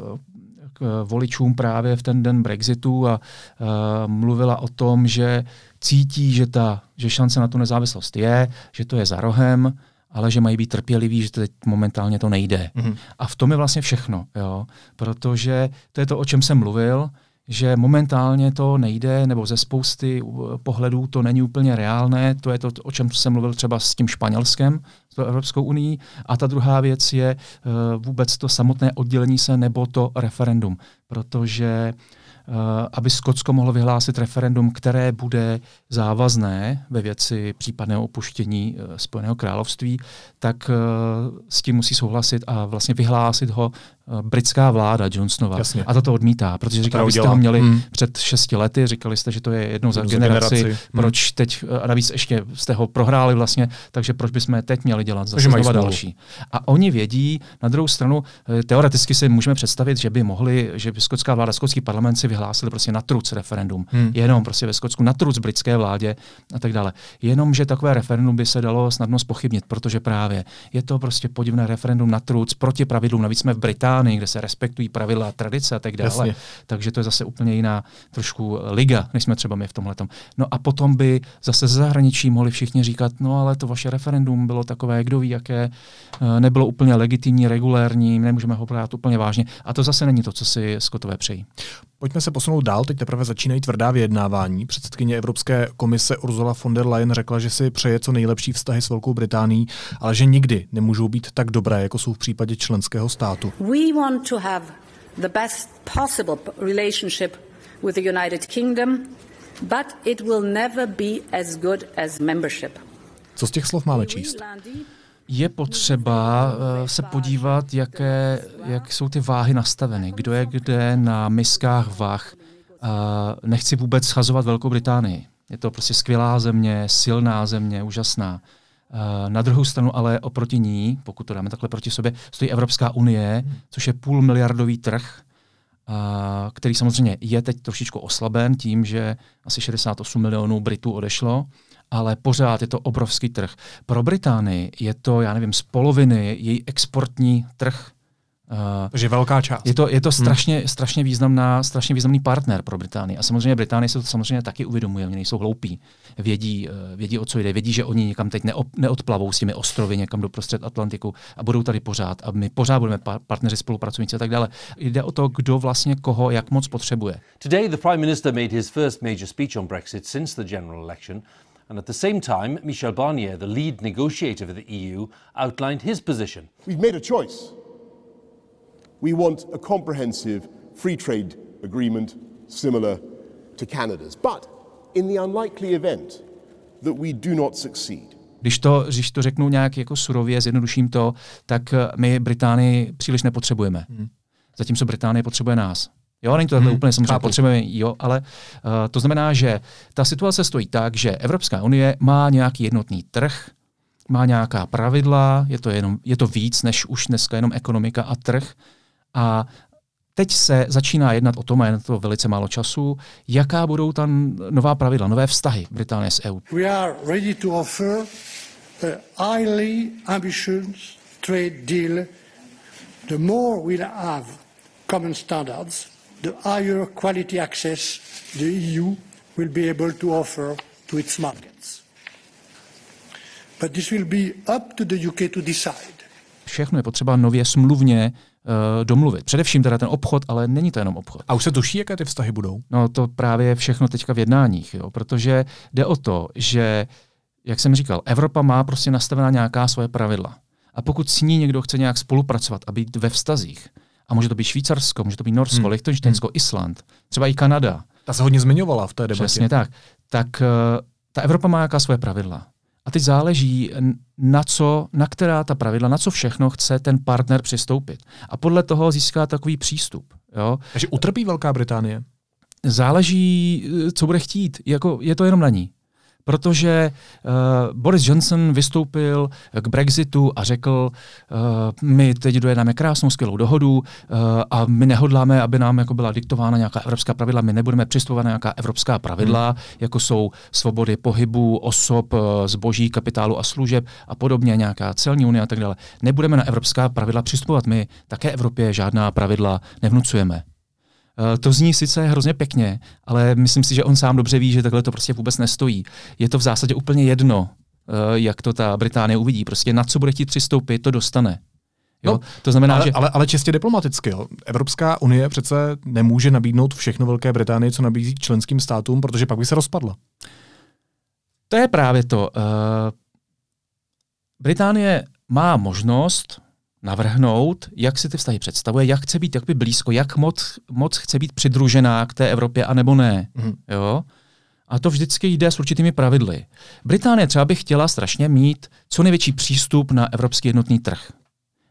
k 0.72 1.04
voličům 1.04 1.54
právě 1.54 1.96
v 1.96 2.02
ten 2.02 2.22
den 2.22 2.42
Brexitu 2.42 3.08
a 3.08 3.20
uh, 3.20 3.66
mluvila 4.06 4.56
o 4.56 4.68
tom, 4.68 5.06
že 5.06 5.44
cítí, 5.80 6.32
že 6.32 6.46
ta 6.46 6.82
že 6.96 7.10
šance 7.10 7.40
na 7.40 7.48
tu 7.48 7.58
nezávislost 7.58 8.16
je, 8.16 8.48
že 8.72 8.84
to 8.84 8.96
je 8.96 9.06
za 9.06 9.20
rohem, 9.20 9.72
ale 10.10 10.30
že 10.30 10.40
mají 10.40 10.56
být 10.56 10.66
trpěliví, 10.66 11.22
že 11.22 11.30
teď 11.30 11.50
momentálně 11.66 12.18
to 12.18 12.28
nejde. 12.28 12.70
Mm-hmm. 12.76 12.96
A 13.18 13.26
v 13.26 13.36
tom 13.36 13.50
je 13.50 13.56
vlastně 13.56 13.82
všechno, 13.82 14.26
jo? 14.36 14.66
protože 14.96 15.68
to 15.92 16.00
je 16.00 16.06
to, 16.06 16.18
o 16.18 16.24
čem 16.24 16.42
jsem 16.42 16.58
mluvil, 16.58 17.10
že 17.48 17.76
momentálně 17.76 18.52
to 18.52 18.78
nejde, 18.78 19.26
nebo 19.26 19.46
ze 19.46 19.56
spousty 19.56 20.22
pohledů 20.62 21.06
to 21.06 21.22
není 21.22 21.42
úplně 21.42 21.76
reálné. 21.76 22.34
To 22.34 22.50
je 22.50 22.58
to, 22.58 22.68
o 22.82 22.92
čem 22.92 23.10
jsem 23.10 23.32
mluvil 23.32 23.54
třeba 23.54 23.78
s 23.78 23.94
tím 23.94 24.08
Španělskem, 24.08 24.80
s 25.14 25.18
Evropskou 25.18 25.62
unii. 25.62 25.98
A 26.26 26.36
ta 26.36 26.46
druhá 26.46 26.80
věc 26.80 27.12
je 27.12 27.36
uh, 27.36 28.04
vůbec 28.04 28.38
to 28.38 28.48
samotné 28.48 28.92
oddělení 28.94 29.38
se 29.38 29.56
nebo 29.56 29.86
to 29.86 30.10
referendum. 30.16 30.76
Protože 31.08 31.92
uh, 31.94 32.00
aby 32.92 33.10
Skotsko 33.10 33.52
mohlo 33.52 33.72
vyhlásit 33.72 34.18
referendum, 34.18 34.70
které 34.70 35.12
bude 35.12 35.60
závazné 35.88 36.86
ve 36.90 37.02
věci 37.02 37.54
případného 37.58 38.04
opuštění 38.04 38.76
eh, 38.78 38.98
Spojeného 38.98 39.34
království, 39.34 39.98
tak 40.38 40.70
eh, 40.70 40.74
s 41.48 41.62
tím 41.62 41.76
musí 41.76 41.94
souhlasit 41.94 42.44
a 42.46 42.64
vlastně 42.64 42.94
vyhlásit 42.94 43.50
ho 43.50 43.72
britská 44.22 44.70
vláda 44.70 45.08
Johnsonova. 45.12 45.58
Jasně. 45.58 45.84
A 45.84 46.00
to 46.00 46.14
odmítá, 46.14 46.58
protože 46.58 46.82
říká, 46.82 47.04
že 47.04 47.12
jste 47.12 47.28
ho 47.28 47.36
měli 47.36 47.60
hmm. 47.60 47.80
před 47.90 48.18
šesti 48.18 48.56
lety, 48.56 48.86
říkali 48.86 49.16
jste, 49.16 49.32
že 49.32 49.40
to 49.40 49.50
je 49.50 49.68
jednou 49.68 49.92
za 49.92 50.02
generaci, 50.02 50.54
generaci. 50.54 50.78
Hmm. 50.92 51.02
proč 51.02 51.32
teď, 51.32 51.64
a 51.82 51.86
navíc 51.86 52.10
ještě 52.10 52.42
jste 52.54 52.74
ho 52.74 52.86
prohráli 52.86 53.34
vlastně, 53.34 53.68
takže 53.92 54.12
proč 54.14 54.30
bychom 54.30 54.62
teď 54.62 54.84
měli 54.84 55.04
dělat 55.04 55.28
zase 55.28 55.50
znova 55.50 55.72
další. 55.72 56.16
A 56.52 56.68
oni 56.68 56.90
vědí, 56.90 57.40
na 57.62 57.68
druhou 57.68 57.88
stranu, 57.88 58.22
teoreticky 58.66 59.14
si 59.14 59.28
můžeme 59.28 59.54
představit, 59.54 59.96
že 59.98 60.10
by 60.10 60.22
mohli, 60.22 60.70
že 60.74 60.92
by 60.92 61.00
skotská 61.00 61.34
vláda, 61.34 61.52
skotský 61.52 61.80
parlament 61.80 62.16
si 62.16 62.28
vyhlásili 62.28 62.70
prostě 62.70 62.92
na 62.92 63.00
truc 63.00 63.32
referendum. 63.32 63.86
Hmm. 63.88 64.10
Jenom 64.14 64.44
prostě 64.44 64.66
ve 64.66 64.72
Skotsku 64.72 65.02
na 65.02 65.12
truc 65.12 65.38
britské 65.38 65.76
vládě 65.76 66.16
a 66.54 66.58
tak 66.58 66.72
dále. 66.72 66.92
Jenom, 67.22 67.54
že 67.54 67.66
takové 67.66 67.94
referendum 67.94 68.36
by 68.36 68.46
se 68.46 68.60
dalo 68.60 68.90
snadno 68.90 69.18
spochybnit, 69.18 69.64
protože 69.68 70.00
právě 70.00 70.44
je 70.72 70.82
to 70.82 70.98
prostě 70.98 71.28
podivné 71.28 71.66
referendum 71.66 72.10
na 72.10 72.20
truc 72.20 72.54
proti 72.54 72.84
pravidlům. 72.84 73.22
Navíc 73.22 73.38
jsme 73.38 73.54
v 73.54 73.58
Británii, 73.58 73.99
kde 74.02 74.26
se 74.26 74.40
respektují 74.40 74.88
pravidla 74.88 75.28
a 75.28 75.32
tradice 75.32 75.76
a 75.76 75.78
tak 75.78 75.96
dále. 75.96 76.28
Jasně. 76.28 76.34
Takže 76.66 76.92
to 76.92 77.00
je 77.00 77.04
zase 77.04 77.24
úplně 77.24 77.54
jiná 77.54 77.84
trošku 78.10 78.58
liga, 78.70 79.08
než 79.14 79.24
jsme 79.24 79.36
třeba 79.36 79.56
my 79.56 79.66
v 79.66 79.72
tomhle. 79.72 79.94
No 80.38 80.46
a 80.50 80.58
potom 80.58 80.96
by 80.96 81.20
zase 81.44 81.68
ze 81.68 81.74
zahraničí 81.74 82.30
mohli 82.30 82.50
všichni 82.50 82.82
říkat, 82.82 83.12
no 83.20 83.40
ale 83.40 83.56
to 83.56 83.66
vaše 83.66 83.90
referendum 83.90 84.46
bylo 84.46 84.64
takové, 84.64 85.04
kdo 85.04 85.20
ví, 85.20 85.28
jaké, 85.28 85.70
eh, 86.20 86.40
nebylo 86.40 86.66
úplně 86.66 86.94
legitimní, 86.94 87.48
regulérní, 87.48 88.18
nemůžeme 88.18 88.54
ho 88.54 88.66
brát 88.66 88.94
úplně 88.94 89.18
vážně. 89.18 89.44
A 89.64 89.74
to 89.74 89.82
zase 89.82 90.06
není 90.06 90.22
to, 90.22 90.32
co 90.32 90.44
si 90.44 90.76
Skotové 90.78 91.16
přejí. 91.16 91.46
Pojďme 91.98 92.20
se 92.20 92.30
posunout 92.30 92.60
dál, 92.60 92.84
teď 92.84 92.98
teprve 92.98 93.24
začínají 93.24 93.60
tvrdá 93.60 93.90
vyjednávání. 93.90 94.66
Předsedkyně 94.66 95.16
Evropské 95.16 95.68
komise 95.76 96.16
Ursula 96.16 96.54
von 96.64 96.74
der 96.74 96.86
Leyen 96.86 97.12
řekla, 97.12 97.38
že 97.38 97.50
si 97.50 97.70
přeje 97.70 98.00
co 98.00 98.12
nejlepší 98.12 98.52
vztahy 98.52 98.82
s 98.82 98.88
Velkou 98.88 99.14
Británií, 99.14 99.66
ale 100.00 100.14
že 100.14 100.24
nikdy 100.24 100.66
nemůžou 100.72 101.08
být 101.08 101.26
tak 101.34 101.50
dobré, 101.50 101.82
jako 101.82 101.98
jsou 101.98 102.12
v 102.12 102.18
případě 102.18 102.56
členského 102.56 103.08
státu. 103.08 103.52
We 103.60 103.79
want 103.94 104.28
to 104.28 104.38
have 104.38 104.64
the 105.18 105.28
best 105.28 105.68
possible 105.94 106.38
relationship 106.58 107.36
with 107.82 107.94
the 107.94 108.08
United 108.08 108.46
Kingdom, 108.46 108.98
but 109.62 109.86
it 110.04 110.20
will 110.20 110.42
never 110.42 110.86
be 110.86 111.20
as 111.32 111.56
good 111.56 111.84
as 111.96 112.18
membership. 112.18 112.78
Co 113.34 113.46
z 113.46 113.50
těch 113.50 113.66
slov 113.66 113.86
máme 113.86 114.06
číst? 114.06 114.36
je 115.32 115.48
potřeba 115.48 116.52
uh, 116.52 116.86
se 116.86 117.02
podívat, 117.02 117.74
jaké, 117.74 118.44
jak 118.64 118.92
jsou 118.92 119.08
ty 119.08 119.20
váhy 119.20 119.54
nastaveny, 119.54 120.12
kdo 120.12 120.32
je 120.32 120.46
kde 120.46 120.96
na 120.96 121.28
miskách 121.28 121.98
vah. 121.98 122.34
Uh, 122.82 122.88
nechci 123.42 123.76
vůbec 123.76 124.06
schazovat 124.06 124.44
Velkou 124.44 124.70
Británii. 124.70 125.26
Je 125.50 125.58
to 125.58 125.70
prostě 125.70 125.94
skvělá 125.94 126.38
země, 126.38 126.84
silná 126.86 127.46
země, 127.46 127.82
úžasná. 127.82 128.40
Uh, 128.94 129.30
na 129.30 129.42
druhou 129.42 129.64
stranu 129.64 129.96
ale 129.96 130.20
oproti 130.20 130.58
ní, 130.58 130.98
pokud 131.04 131.24
to 131.24 131.34
dáme 131.34 131.50
takhle 131.50 131.68
proti 131.68 131.90
sobě, 131.90 132.12
stojí 132.34 132.50
Evropská 132.50 132.94
unie, 132.94 133.44
což 133.70 133.86
je 133.86 133.92
půl 133.92 134.22
miliardový 134.22 134.78
trh, 134.78 135.20
uh, 135.88 135.94
který 136.54 136.74
samozřejmě 136.74 137.16
je 137.20 137.42
teď 137.42 137.60
trošičku 137.60 137.98
oslaben 137.98 138.54
tím, 138.54 138.84
že 138.84 139.16
asi 139.44 139.60
68 139.60 140.22
milionů 140.22 140.60
Britů 140.60 140.92
odešlo 140.92 141.46
ale 141.90 142.16
pořád 142.16 142.60
je 142.60 142.68
to 142.68 142.80
obrovský 142.80 143.28
trh. 143.28 143.54
Pro 143.86 144.02
Británii 144.02 144.70
je 144.80 144.94
to, 144.94 145.20
já 145.20 145.34
nevím, 145.34 145.52
z 145.52 145.62
poloviny 145.62 146.36
její 146.40 146.64
exportní 146.66 147.46
trh. 147.56 147.90
Uh, 148.50 148.58
Takže 148.90 149.08
velká 149.08 149.40
část. 149.40 149.66
Je 149.66 149.74
to, 149.74 149.88
je 149.88 150.00
to 150.00 150.08
hmm. 150.08 150.12
strašně, 150.12 150.58
hmm. 150.58 150.68
strašně, 150.68 151.04
významná, 151.04 151.62
strašně 151.62 151.94
významný 151.94 152.20
partner 152.20 152.62
pro 152.62 152.78
Británii. 152.78 153.18
A 153.18 153.22
samozřejmě 153.22 153.56
Británie 153.56 153.88
se 153.88 154.00
to 154.00 154.06
samozřejmě 154.06 154.42
taky 154.42 154.64
uvědomuje, 154.64 155.06
oni 155.06 155.14
nejsou 155.14 155.38
hloupí. 155.38 155.80
Vědí, 156.18 156.68
uh, 156.68 156.74
vědí, 156.96 157.18
o 157.18 157.24
co 157.24 157.38
jde, 157.38 157.52
vědí, 157.52 157.72
že 157.72 157.84
oni 157.84 158.04
někam 158.04 158.30
teď 158.30 158.44
neop, 158.44 158.66
neodplavou 158.76 159.32
s 159.32 159.38
těmi 159.38 159.54
ostrovy 159.54 159.96
někam 159.96 160.20
do 160.20 160.28
prostřed 160.28 160.64
Atlantiku 160.64 161.14
a 161.36 161.42
budou 161.42 161.62
tady 161.62 161.80
pořád. 161.80 162.22
A 162.24 162.30
my 162.30 162.50
pořád 162.50 162.78
budeme 162.78 162.98
pa- 162.98 163.18
partneři, 163.18 163.56
spolupracovníci 163.56 164.16
a 164.16 164.18
tak 164.18 164.30
dále. 164.30 164.48
Jde 164.76 165.02
o 165.02 165.12
to, 165.12 165.28
kdo 165.28 165.58
vlastně 165.58 165.96
koho 165.96 166.30
jak 166.30 166.50
moc 166.50 166.68
potřebuje. 166.68 167.20
Today 167.38 167.68
the 167.68 167.76
Prime 167.76 167.96
Minister 167.96 168.34
made 168.34 168.48
his 168.56 168.70
first 168.70 169.02
major 169.02 169.26
speech 169.26 169.56
on 169.56 169.66
Brexit 169.66 170.06
since 170.06 170.42
the 170.42 170.48
general 170.48 170.84
election. 170.84 171.22
And 171.68 171.78
at 171.78 171.86
the 171.86 171.92
same 171.92 172.20
time, 172.20 172.58
Michel 172.64 172.92
Barnier, 172.92 173.36
the 173.36 173.46
lead 173.46 173.80
negotiator 173.80 174.46
for 174.46 174.54
the 174.54 174.72
EU, 174.72 175.06
outlined 175.36 175.82
his 175.82 176.00
position. 176.00 176.48
We've 176.66 176.80
made 176.80 176.96
a 176.96 177.00
choice. 177.00 177.59
We 179.02 179.12
want 179.12 179.46
a 179.52 179.58
comprehensive 179.58 180.48
free 180.74 180.96
trade 180.96 181.36
agreement 181.64 182.16
similar 182.48 182.98
to 183.56 183.66
Canada's. 183.66 184.16
But 184.16 184.48
in 184.94 185.08
the 185.08 185.22
unlikely 185.22 185.74
event 185.74 186.24
that 186.82 186.98
we 186.98 187.12
do 187.12 187.34
not 187.34 187.56
succeed, 187.56 188.20
Když 188.40 188.58
to, 188.58 188.84
když 188.88 189.10
to 189.10 189.22
řeknu 189.22 189.48
nějak 189.48 189.76
jako 189.76 189.96
surově, 189.96 190.40
zjednoduším 190.40 190.88
to, 190.88 191.14
tak 191.46 191.74
eh, 191.74 191.88
my 191.96 192.20
Británii 192.20 192.92
příliš 192.92 193.22
nepotřebujeme. 193.22 193.84
Hmm. 193.90 194.08
Zatímco 194.58 194.84
Británie 194.84 195.22
potřebuje 195.22 195.56
nás. 195.56 195.90
Jo, 196.22 196.36
není 196.36 196.48
to 196.48 196.54
takhle 196.54 196.70
hmm, 196.70 196.76
úplně 196.76 196.92
samozřejmě 196.92 197.12
chápu. 197.12 197.22
potřebujeme, 197.22 197.62
jo, 197.66 197.94
ale 197.98 198.20
uh, 198.20 198.70
to 198.90 199.00
znamená, 199.00 199.32
že 199.32 199.60
ta 199.94 200.04
situace 200.04 200.44
stojí 200.44 200.66
tak, 200.66 200.96
že 200.96 201.16
Evropská 201.16 201.62
unie 201.62 201.96
má 202.00 202.30
nějaký 202.30 202.64
jednotný 202.64 203.02
trh, 203.10 203.50
má 204.08 204.26
nějaká 204.26 204.66
pravidla, 204.66 205.46
je 205.48 205.58
to, 205.58 205.70
jenom, 205.70 205.98
je 206.04 206.16
to 206.16 206.26
víc 206.26 206.62
než 206.62 206.86
už 206.86 207.06
dneska 207.06 207.36
jenom 207.36 207.52
ekonomika 207.54 208.02
a 208.02 208.14
trh. 208.14 208.54
A 209.14 209.46
teď 210.14 210.32
se 210.32 210.66
začíná 210.68 211.12
jednat 211.12 211.36
o 211.36 211.42
tom, 211.42 211.62
a 211.62 211.66
je 211.66 211.72
na 211.72 211.78
to 211.78 211.98
velice 211.98 212.28
málo 212.28 212.48
času, 212.48 212.96
jaká 213.28 213.66
budou 213.66 213.92
tam 213.92 214.36
nová 214.50 214.74
pravidla, 214.74 215.08
nové 215.08 215.26
vztahy 215.26 215.66
Británie 215.70 216.10
s 216.10 216.24
EU. 216.24 216.40
We 216.52 216.70
are 216.70 216.94
ready 217.04 217.34
to 217.34 217.50
offer 217.50 218.06
a 218.82 219.36
highly 219.36 219.90
ambitious 220.06 220.98
trade 221.20 221.64
deal. 221.64 222.06
The 223.08 223.18
more 223.18 223.60
we'll 223.60 223.88
have 223.94 224.26
common 224.86 225.14
standards, 225.14 225.86
the 226.22 226.32
higher 226.44 226.86
quality 226.86 227.40
access 227.40 228.00
the 228.38 228.44
EU 228.44 228.96
will 229.36 229.48
be 229.48 229.70
able 229.70 229.92
to 229.92 230.14
offer 230.20 230.56
to 230.86 230.98
its 230.98 231.18
markets. 231.18 231.82
But 233.60 233.72
this 233.72 233.90
will 233.90 234.04
be 234.04 234.32
up 234.56 234.74
to 234.76 234.84
the 234.84 235.06
UK 235.06 235.32
to 235.32 235.40
decide. 235.40 236.00
Všechno 236.44 236.78
je 236.78 236.82
potřeba 236.82 237.16
nově 237.16 237.44
smluvně 237.44 238.12
domluvit. 238.84 239.24
Především 239.24 239.62
teda 239.62 239.78
ten 239.78 239.88
obchod, 239.90 240.24
ale 240.28 240.48
není 240.48 240.70
to 240.70 240.78
jenom 240.78 240.96
obchod. 240.96 241.22
A 241.28 241.34
už 241.34 241.44
se 241.44 241.52
tuší, 241.52 241.78
jaké 241.78 241.96
ty 241.96 242.04
vztahy 242.04 242.32
budou? 242.32 242.60
No 242.70 242.88
to 242.88 243.08
právě 243.08 243.46
je 243.46 243.54
všechno 243.54 243.88
teďka 243.88 244.12
v 244.12 244.18
jednáních, 244.18 244.74
jo, 244.74 244.90
protože 244.90 245.44
jde 245.72 245.86
o 245.86 245.96
to, 245.96 246.28
že, 246.34 246.86
jak 247.44 247.60
jsem 247.60 247.74
říkal, 247.74 248.02
Evropa 248.04 248.42
má 248.42 248.64
prostě 248.64 248.90
nastavená 248.90 249.30
nějaká 249.30 249.68
svoje 249.68 249.88
pravidla. 249.88 250.36
A 250.74 250.82
pokud 250.82 251.10
s 251.10 251.20
ní 251.20 251.38
někdo 251.38 251.62
chce 251.62 251.78
nějak 251.78 251.98
spolupracovat 251.98 252.62
a 252.66 252.72
být 252.72 252.96
ve 252.96 253.08
vztazích, 253.08 253.68
A 254.10 254.14
může 254.14 254.28
to 254.28 254.34
být 254.34 254.44
Švýcarsko, 254.44 255.04
může 255.04 255.16
to 255.16 255.24
být 255.24 255.32
Norsko, 255.32 255.56
hmm. 255.56 255.66
Liechtensteinsko, 255.66 256.26
hmm. 256.26 256.32
Island, 256.34 256.82
třeba 257.08 257.26
i 257.26 257.34
Kanada. 257.34 257.84
Ta 258.04 258.12
se 258.12 258.22
hodně 258.22 258.40
zmiňovala 258.40 258.86
v 258.86 258.94
té 258.94 259.02
debatě. 259.02 259.24
Přesně 259.24 259.48
tak. 259.48 259.70
Tak 260.10 260.26
uh, 260.26 260.46
ta 261.12 261.22
Evropa 261.22 261.48
má 261.48 261.62
jaká 261.62 261.80
svoje 261.80 261.98
pravidla. 261.98 262.46
A 262.84 262.90
teď 262.90 263.02
záleží, 263.02 263.70
na 264.18 264.44
co, 264.44 264.88
na 264.92 265.06
která 265.06 265.44
ta 265.44 265.54
pravidla, 265.54 265.88
na 265.88 265.98
co 265.98 266.10
všechno 266.10 266.50
chce 266.50 266.78
ten 266.78 266.98
partner 267.04 267.42
přistoupit. 267.42 268.02
A 268.28 268.36
podle 268.36 268.62
toho 268.62 268.92
získá 268.92 269.26
takový 269.26 269.56
přístup. 269.56 270.14
Jo? 270.36 270.58
Takže 270.72 270.88
utrpí 270.88 271.24
Velká 271.24 271.52
Británie? 271.52 272.02
Záleží, 272.64 273.70
co 273.94 274.06
bude 274.06 274.18
chtít. 274.18 274.60
Jako, 274.66 274.98
je 275.02 275.16
to 275.16 275.24
jenom 275.24 275.40
na 275.40 275.48
ní 275.48 275.70
protože 276.24 276.90
uh, 277.24 277.32
Boris 277.76 278.08
Johnson 278.08 278.52
vystoupil 278.52 279.28
k 279.60 279.68
Brexitu 279.68 280.32
a 280.36 280.44
řekl, 280.44 280.90
uh, 281.30 281.38
my 281.82 282.14
teď 282.14 282.34
dojednáme 282.34 282.74
krásnou, 282.74 283.10
skvělou 283.10 283.36
dohodu 283.36 283.78
uh, 283.78 283.82
a 284.50 284.64
my 284.66 284.86
nehodláme, 284.86 285.42
aby 285.42 285.58
nám 285.58 285.78
jako 285.78 285.94
byla 285.94 286.12
diktována 286.12 286.56
nějaká 286.58 286.80
evropská 286.80 287.14
pravidla, 287.14 287.40
my 287.40 287.52
nebudeme 287.52 287.86
přistupovat 287.86 288.24
na 288.24 288.30
nějaká 288.30 288.54
evropská 288.56 288.98
pravidla, 288.98 289.46
hmm. 289.48 289.58
jako 289.80 290.00
jsou 290.00 290.30
svobody 290.52 290.96
pohybu 290.96 291.56
osob, 291.56 292.14
zboží, 292.46 292.90
kapitálu 292.90 293.38
a 293.38 293.42
služeb 293.42 293.86
a 294.08 294.14
podobně, 294.14 294.56
nějaká 294.56 294.94
celní 294.94 295.26
unie 295.26 295.42
a 295.42 295.46
tak 295.46 295.60
dále. 295.60 295.76
Nebudeme 296.02 296.36
na 296.36 296.46
evropská 296.48 296.88
pravidla 296.88 297.22
přistupovat, 297.22 297.66
my 297.66 297.88
také 298.08 298.30
Evropě 298.30 298.72
žádná 298.72 299.10
pravidla 299.10 299.60
nevnucujeme. 299.82 300.42
Eh, 301.18 301.38
to 301.38 301.52
zní 301.52 301.74
sice 301.74 302.08
hrozně 302.08 302.34
pěkně, 302.34 302.80
ale 303.04 303.34
myslím 303.34 303.64
si, 303.64 303.74
že 303.74 303.84
on 303.84 303.96
sám 303.96 304.16
dobře 304.16 304.38
ví, 304.38 304.52
že 304.52 304.62
takhle 304.62 304.82
to 304.82 304.90
prostě 304.90 305.12
vůbec 305.12 305.38
nestojí. 305.38 305.84
Je 306.18 306.28
to 306.28 306.38
v 306.38 306.42
zásadě 306.42 306.74
úplně 306.74 307.04
jedno, 307.04 307.50
eh, 307.88 307.92
jak 308.14 308.42
to 308.42 308.52
ta 308.52 308.76
Británie 308.76 309.16
uvidí. 309.16 309.44
Prostě 309.44 309.72
na 309.72 309.84
co 309.84 309.98
bude 309.98 310.12
chtít 310.12 310.26
přistoupit, 310.26 310.82
to 310.82 310.90
dostane. 310.90 311.38
Jo? 312.02 312.12
No, 312.12 312.20
to 312.42 312.52
znamená, 312.52 312.74
ale, 312.74 312.84
že... 312.84 312.92
ale, 312.92 313.08
ale 313.08 313.26
čistě 313.26 313.52
diplomaticky. 313.52 314.10
Jo. 314.10 314.26
Evropská 314.46 315.02
unie 315.02 315.28
přece 315.28 315.56
nemůže 315.84 316.30
nabídnout 316.30 316.74
všechno 316.74 317.06
Velké 317.06 317.32
Británii, 317.32 317.72
co 317.72 317.82
nabízí 317.82 318.14
členským 318.14 318.60
státům, 318.60 319.00
protože 319.00 319.26
pak 319.26 319.38
by 319.38 319.46
se 319.46 319.54
rozpadla. 319.54 319.96
To 321.48 321.56
je 321.56 321.68
právě 321.68 322.04
to. 322.04 322.30
Uh, 322.36 322.42
Británie 324.40 325.04
má 325.28 325.56
možnost 325.56 326.40
navrhnout, 326.82 327.68
jak 327.76 327.98
si 327.98 328.08
ty 328.08 328.16
vztahy 328.16 328.38
představuje, 328.38 328.86
jak 328.86 329.00
chce 329.00 329.18
být 329.18 329.34
jakoby 329.34 329.54
blízko, 329.54 329.90
jak 329.90 330.16
moc, 330.16 330.58
moc 330.70 330.96
chce 330.96 331.18
být 331.18 331.32
přidružená 331.32 332.06
k 332.06 332.14
té 332.14 332.30
Evropě, 332.30 332.64
anebo 332.64 332.94
ne. 332.94 333.28
Mm. 333.34 333.52
Jo? 333.68 334.02
A 334.68 334.78
to 334.78 334.90
vždycky 334.90 335.28
jde 335.28 335.50
s 335.50 335.60
určitými 335.60 335.92
pravidly. 335.92 336.46
Británie 336.84 337.26
třeba 337.26 337.44
by 337.44 337.54
chtěla 337.54 337.88
strašně 337.88 338.28
mít 338.28 338.66
co 338.88 339.02
největší 339.02 339.32
přístup 339.32 339.92
na 339.92 340.12
evropský 340.12 340.48
jednotný 340.48 340.78
trh. 340.78 341.12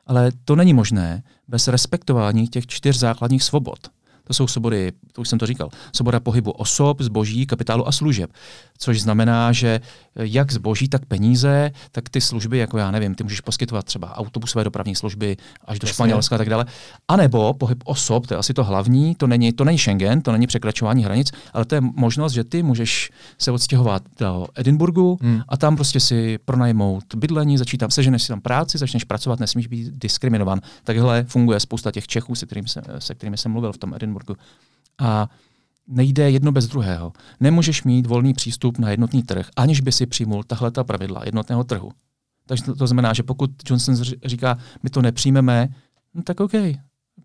Ale 0.07 0.31
to 0.45 0.55
není 0.55 0.73
možné 0.73 1.23
bez 1.47 1.67
respektování 1.67 2.47
těch 2.47 2.67
čtyř 2.67 2.97
základních 2.99 3.43
svobod. 3.43 3.79
To 4.29 4.33
jsou 4.33 4.47
svobody, 4.47 4.91
to 5.11 5.21
už 5.21 5.29
jsem 5.29 5.39
to 5.39 5.45
říkal, 5.45 5.69
svoboda 5.95 6.19
pohybu 6.19 6.51
osob, 6.51 7.01
zboží, 7.01 7.45
kapitálu 7.45 7.87
a 7.87 7.91
služeb. 7.91 8.31
Což 8.77 9.01
znamená, 9.01 9.51
že 9.51 9.79
jak 10.15 10.51
zboží, 10.51 10.87
tak 10.87 11.05
peníze, 11.05 11.71
tak 11.91 12.09
ty 12.09 12.21
služby, 12.21 12.57
jako 12.57 12.77
já 12.77 12.91
nevím, 12.91 13.15
ty 13.15 13.23
můžeš 13.23 13.41
poskytovat 13.41 13.85
třeba 13.85 14.17
autobusové 14.17 14.63
dopravní 14.63 14.95
služby 14.95 15.37
až 15.65 15.79
do 15.79 15.87
Jasně. 15.87 15.93
Španělska 15.93 16.35
a 16.35 16.37
tak 16.37 16.49
dále. 16.49 16.65
A 17.07 17.15
nebo 17.15 17.53
pohyb 17.53 17.83
osob, 17.85 18.27
to 18.27 18.33
je 18.33 18.37
asi 18.37 18.53
to 18.53 18.63
hlavní, 18.63 19.15
to 19.15 19.27
není, 19.27 19.53
to 19.53 19.63
není 19.63 19.77
Schengen, 19.77 20.21
to 20.21 20.31
není 20.31 20.47
překračování 20.47 21.03
hranic, 21.03 21.31
ale 21.53 21.65
to 21.65 21.75
je 21.75 21.81
možnost, 21.81 22.33
že 22.33 22.43
ty 22.43 22.63
můžeš 22.63 23.11
se 23.37 23.51
odstěhovat 23.51 24.03
do 24.19 24.47
Edinburgu 24.55 25.17
hmm. 25.21 25.41
a 25.47 25.57
tam 25.57 25.75
prostě 25.75 25.99
si 25.99 26.37
pronajmout 26.45 27.03
bydlení, 27.15 27.57
začít 27.57 27.77
tam, 27.77 27.91
seženeš 27.91 28.21
si 28.21 28.27
tam 28.27 28.41
práci, 28.41 28.77
začneš 28.77 29.03
pracovat, 29.03 29.39
nesmíš 29.39 29.67
být 29.67 29.93
diskriminován. 29.93 30.61
Takhle 30.83 31.23
funguje 31.23 31.59
spousta 31.59 31.91
těch 31.91 32.07
Čechů, 32.07 32.35
se 32.35 32.45
kterými, 32.45 32.67
se, 32.67 32.81
se 32.99 33.15
kterými 33.15 33.37
jsem 33.37 33.51
mluvil 33.51 33.73
v 33.73 33.77
tom 33.77 33.93
Edinburgu. 33.93 34.18
A 34.99 35.29
nejde 35.87 36.31
jedno 36.31 36.51
bez 36.51 36.67
druhého. 36.67 37.13
Nemůžeš 37.39 37.83
mít 37.83 38.05
volný 38.05 38.33
přístup 38.33 38.77
na 38.77 38.89
jednotný 38.89 39.23
trh, 39.23 39.49
aniž 39.55 39.81
by 39.81 39.91
si 39.91 40.05
přijmul 40.05 40.43
tahle 40.43 40.71
ta 40.71 40.83
pravidla 40.83 41.21
jednotného 41.25 41.63
trhu. 41.63 41.91
Takže 42.45 42.63
to, 42.63 42.75
to 42.75 42.87
znamená, 42.87 43.13
že 43.13 43.23
pokud 43.23 43.51
Johnson 43.69 43.95
říká, 44.25 44.57
my 44.83 44.89
to 44.89 45.01
nepřijmeme, 45.01 45.69
no 46.13 46.21
tak 46.23 46.39
OK, 46.39 46.53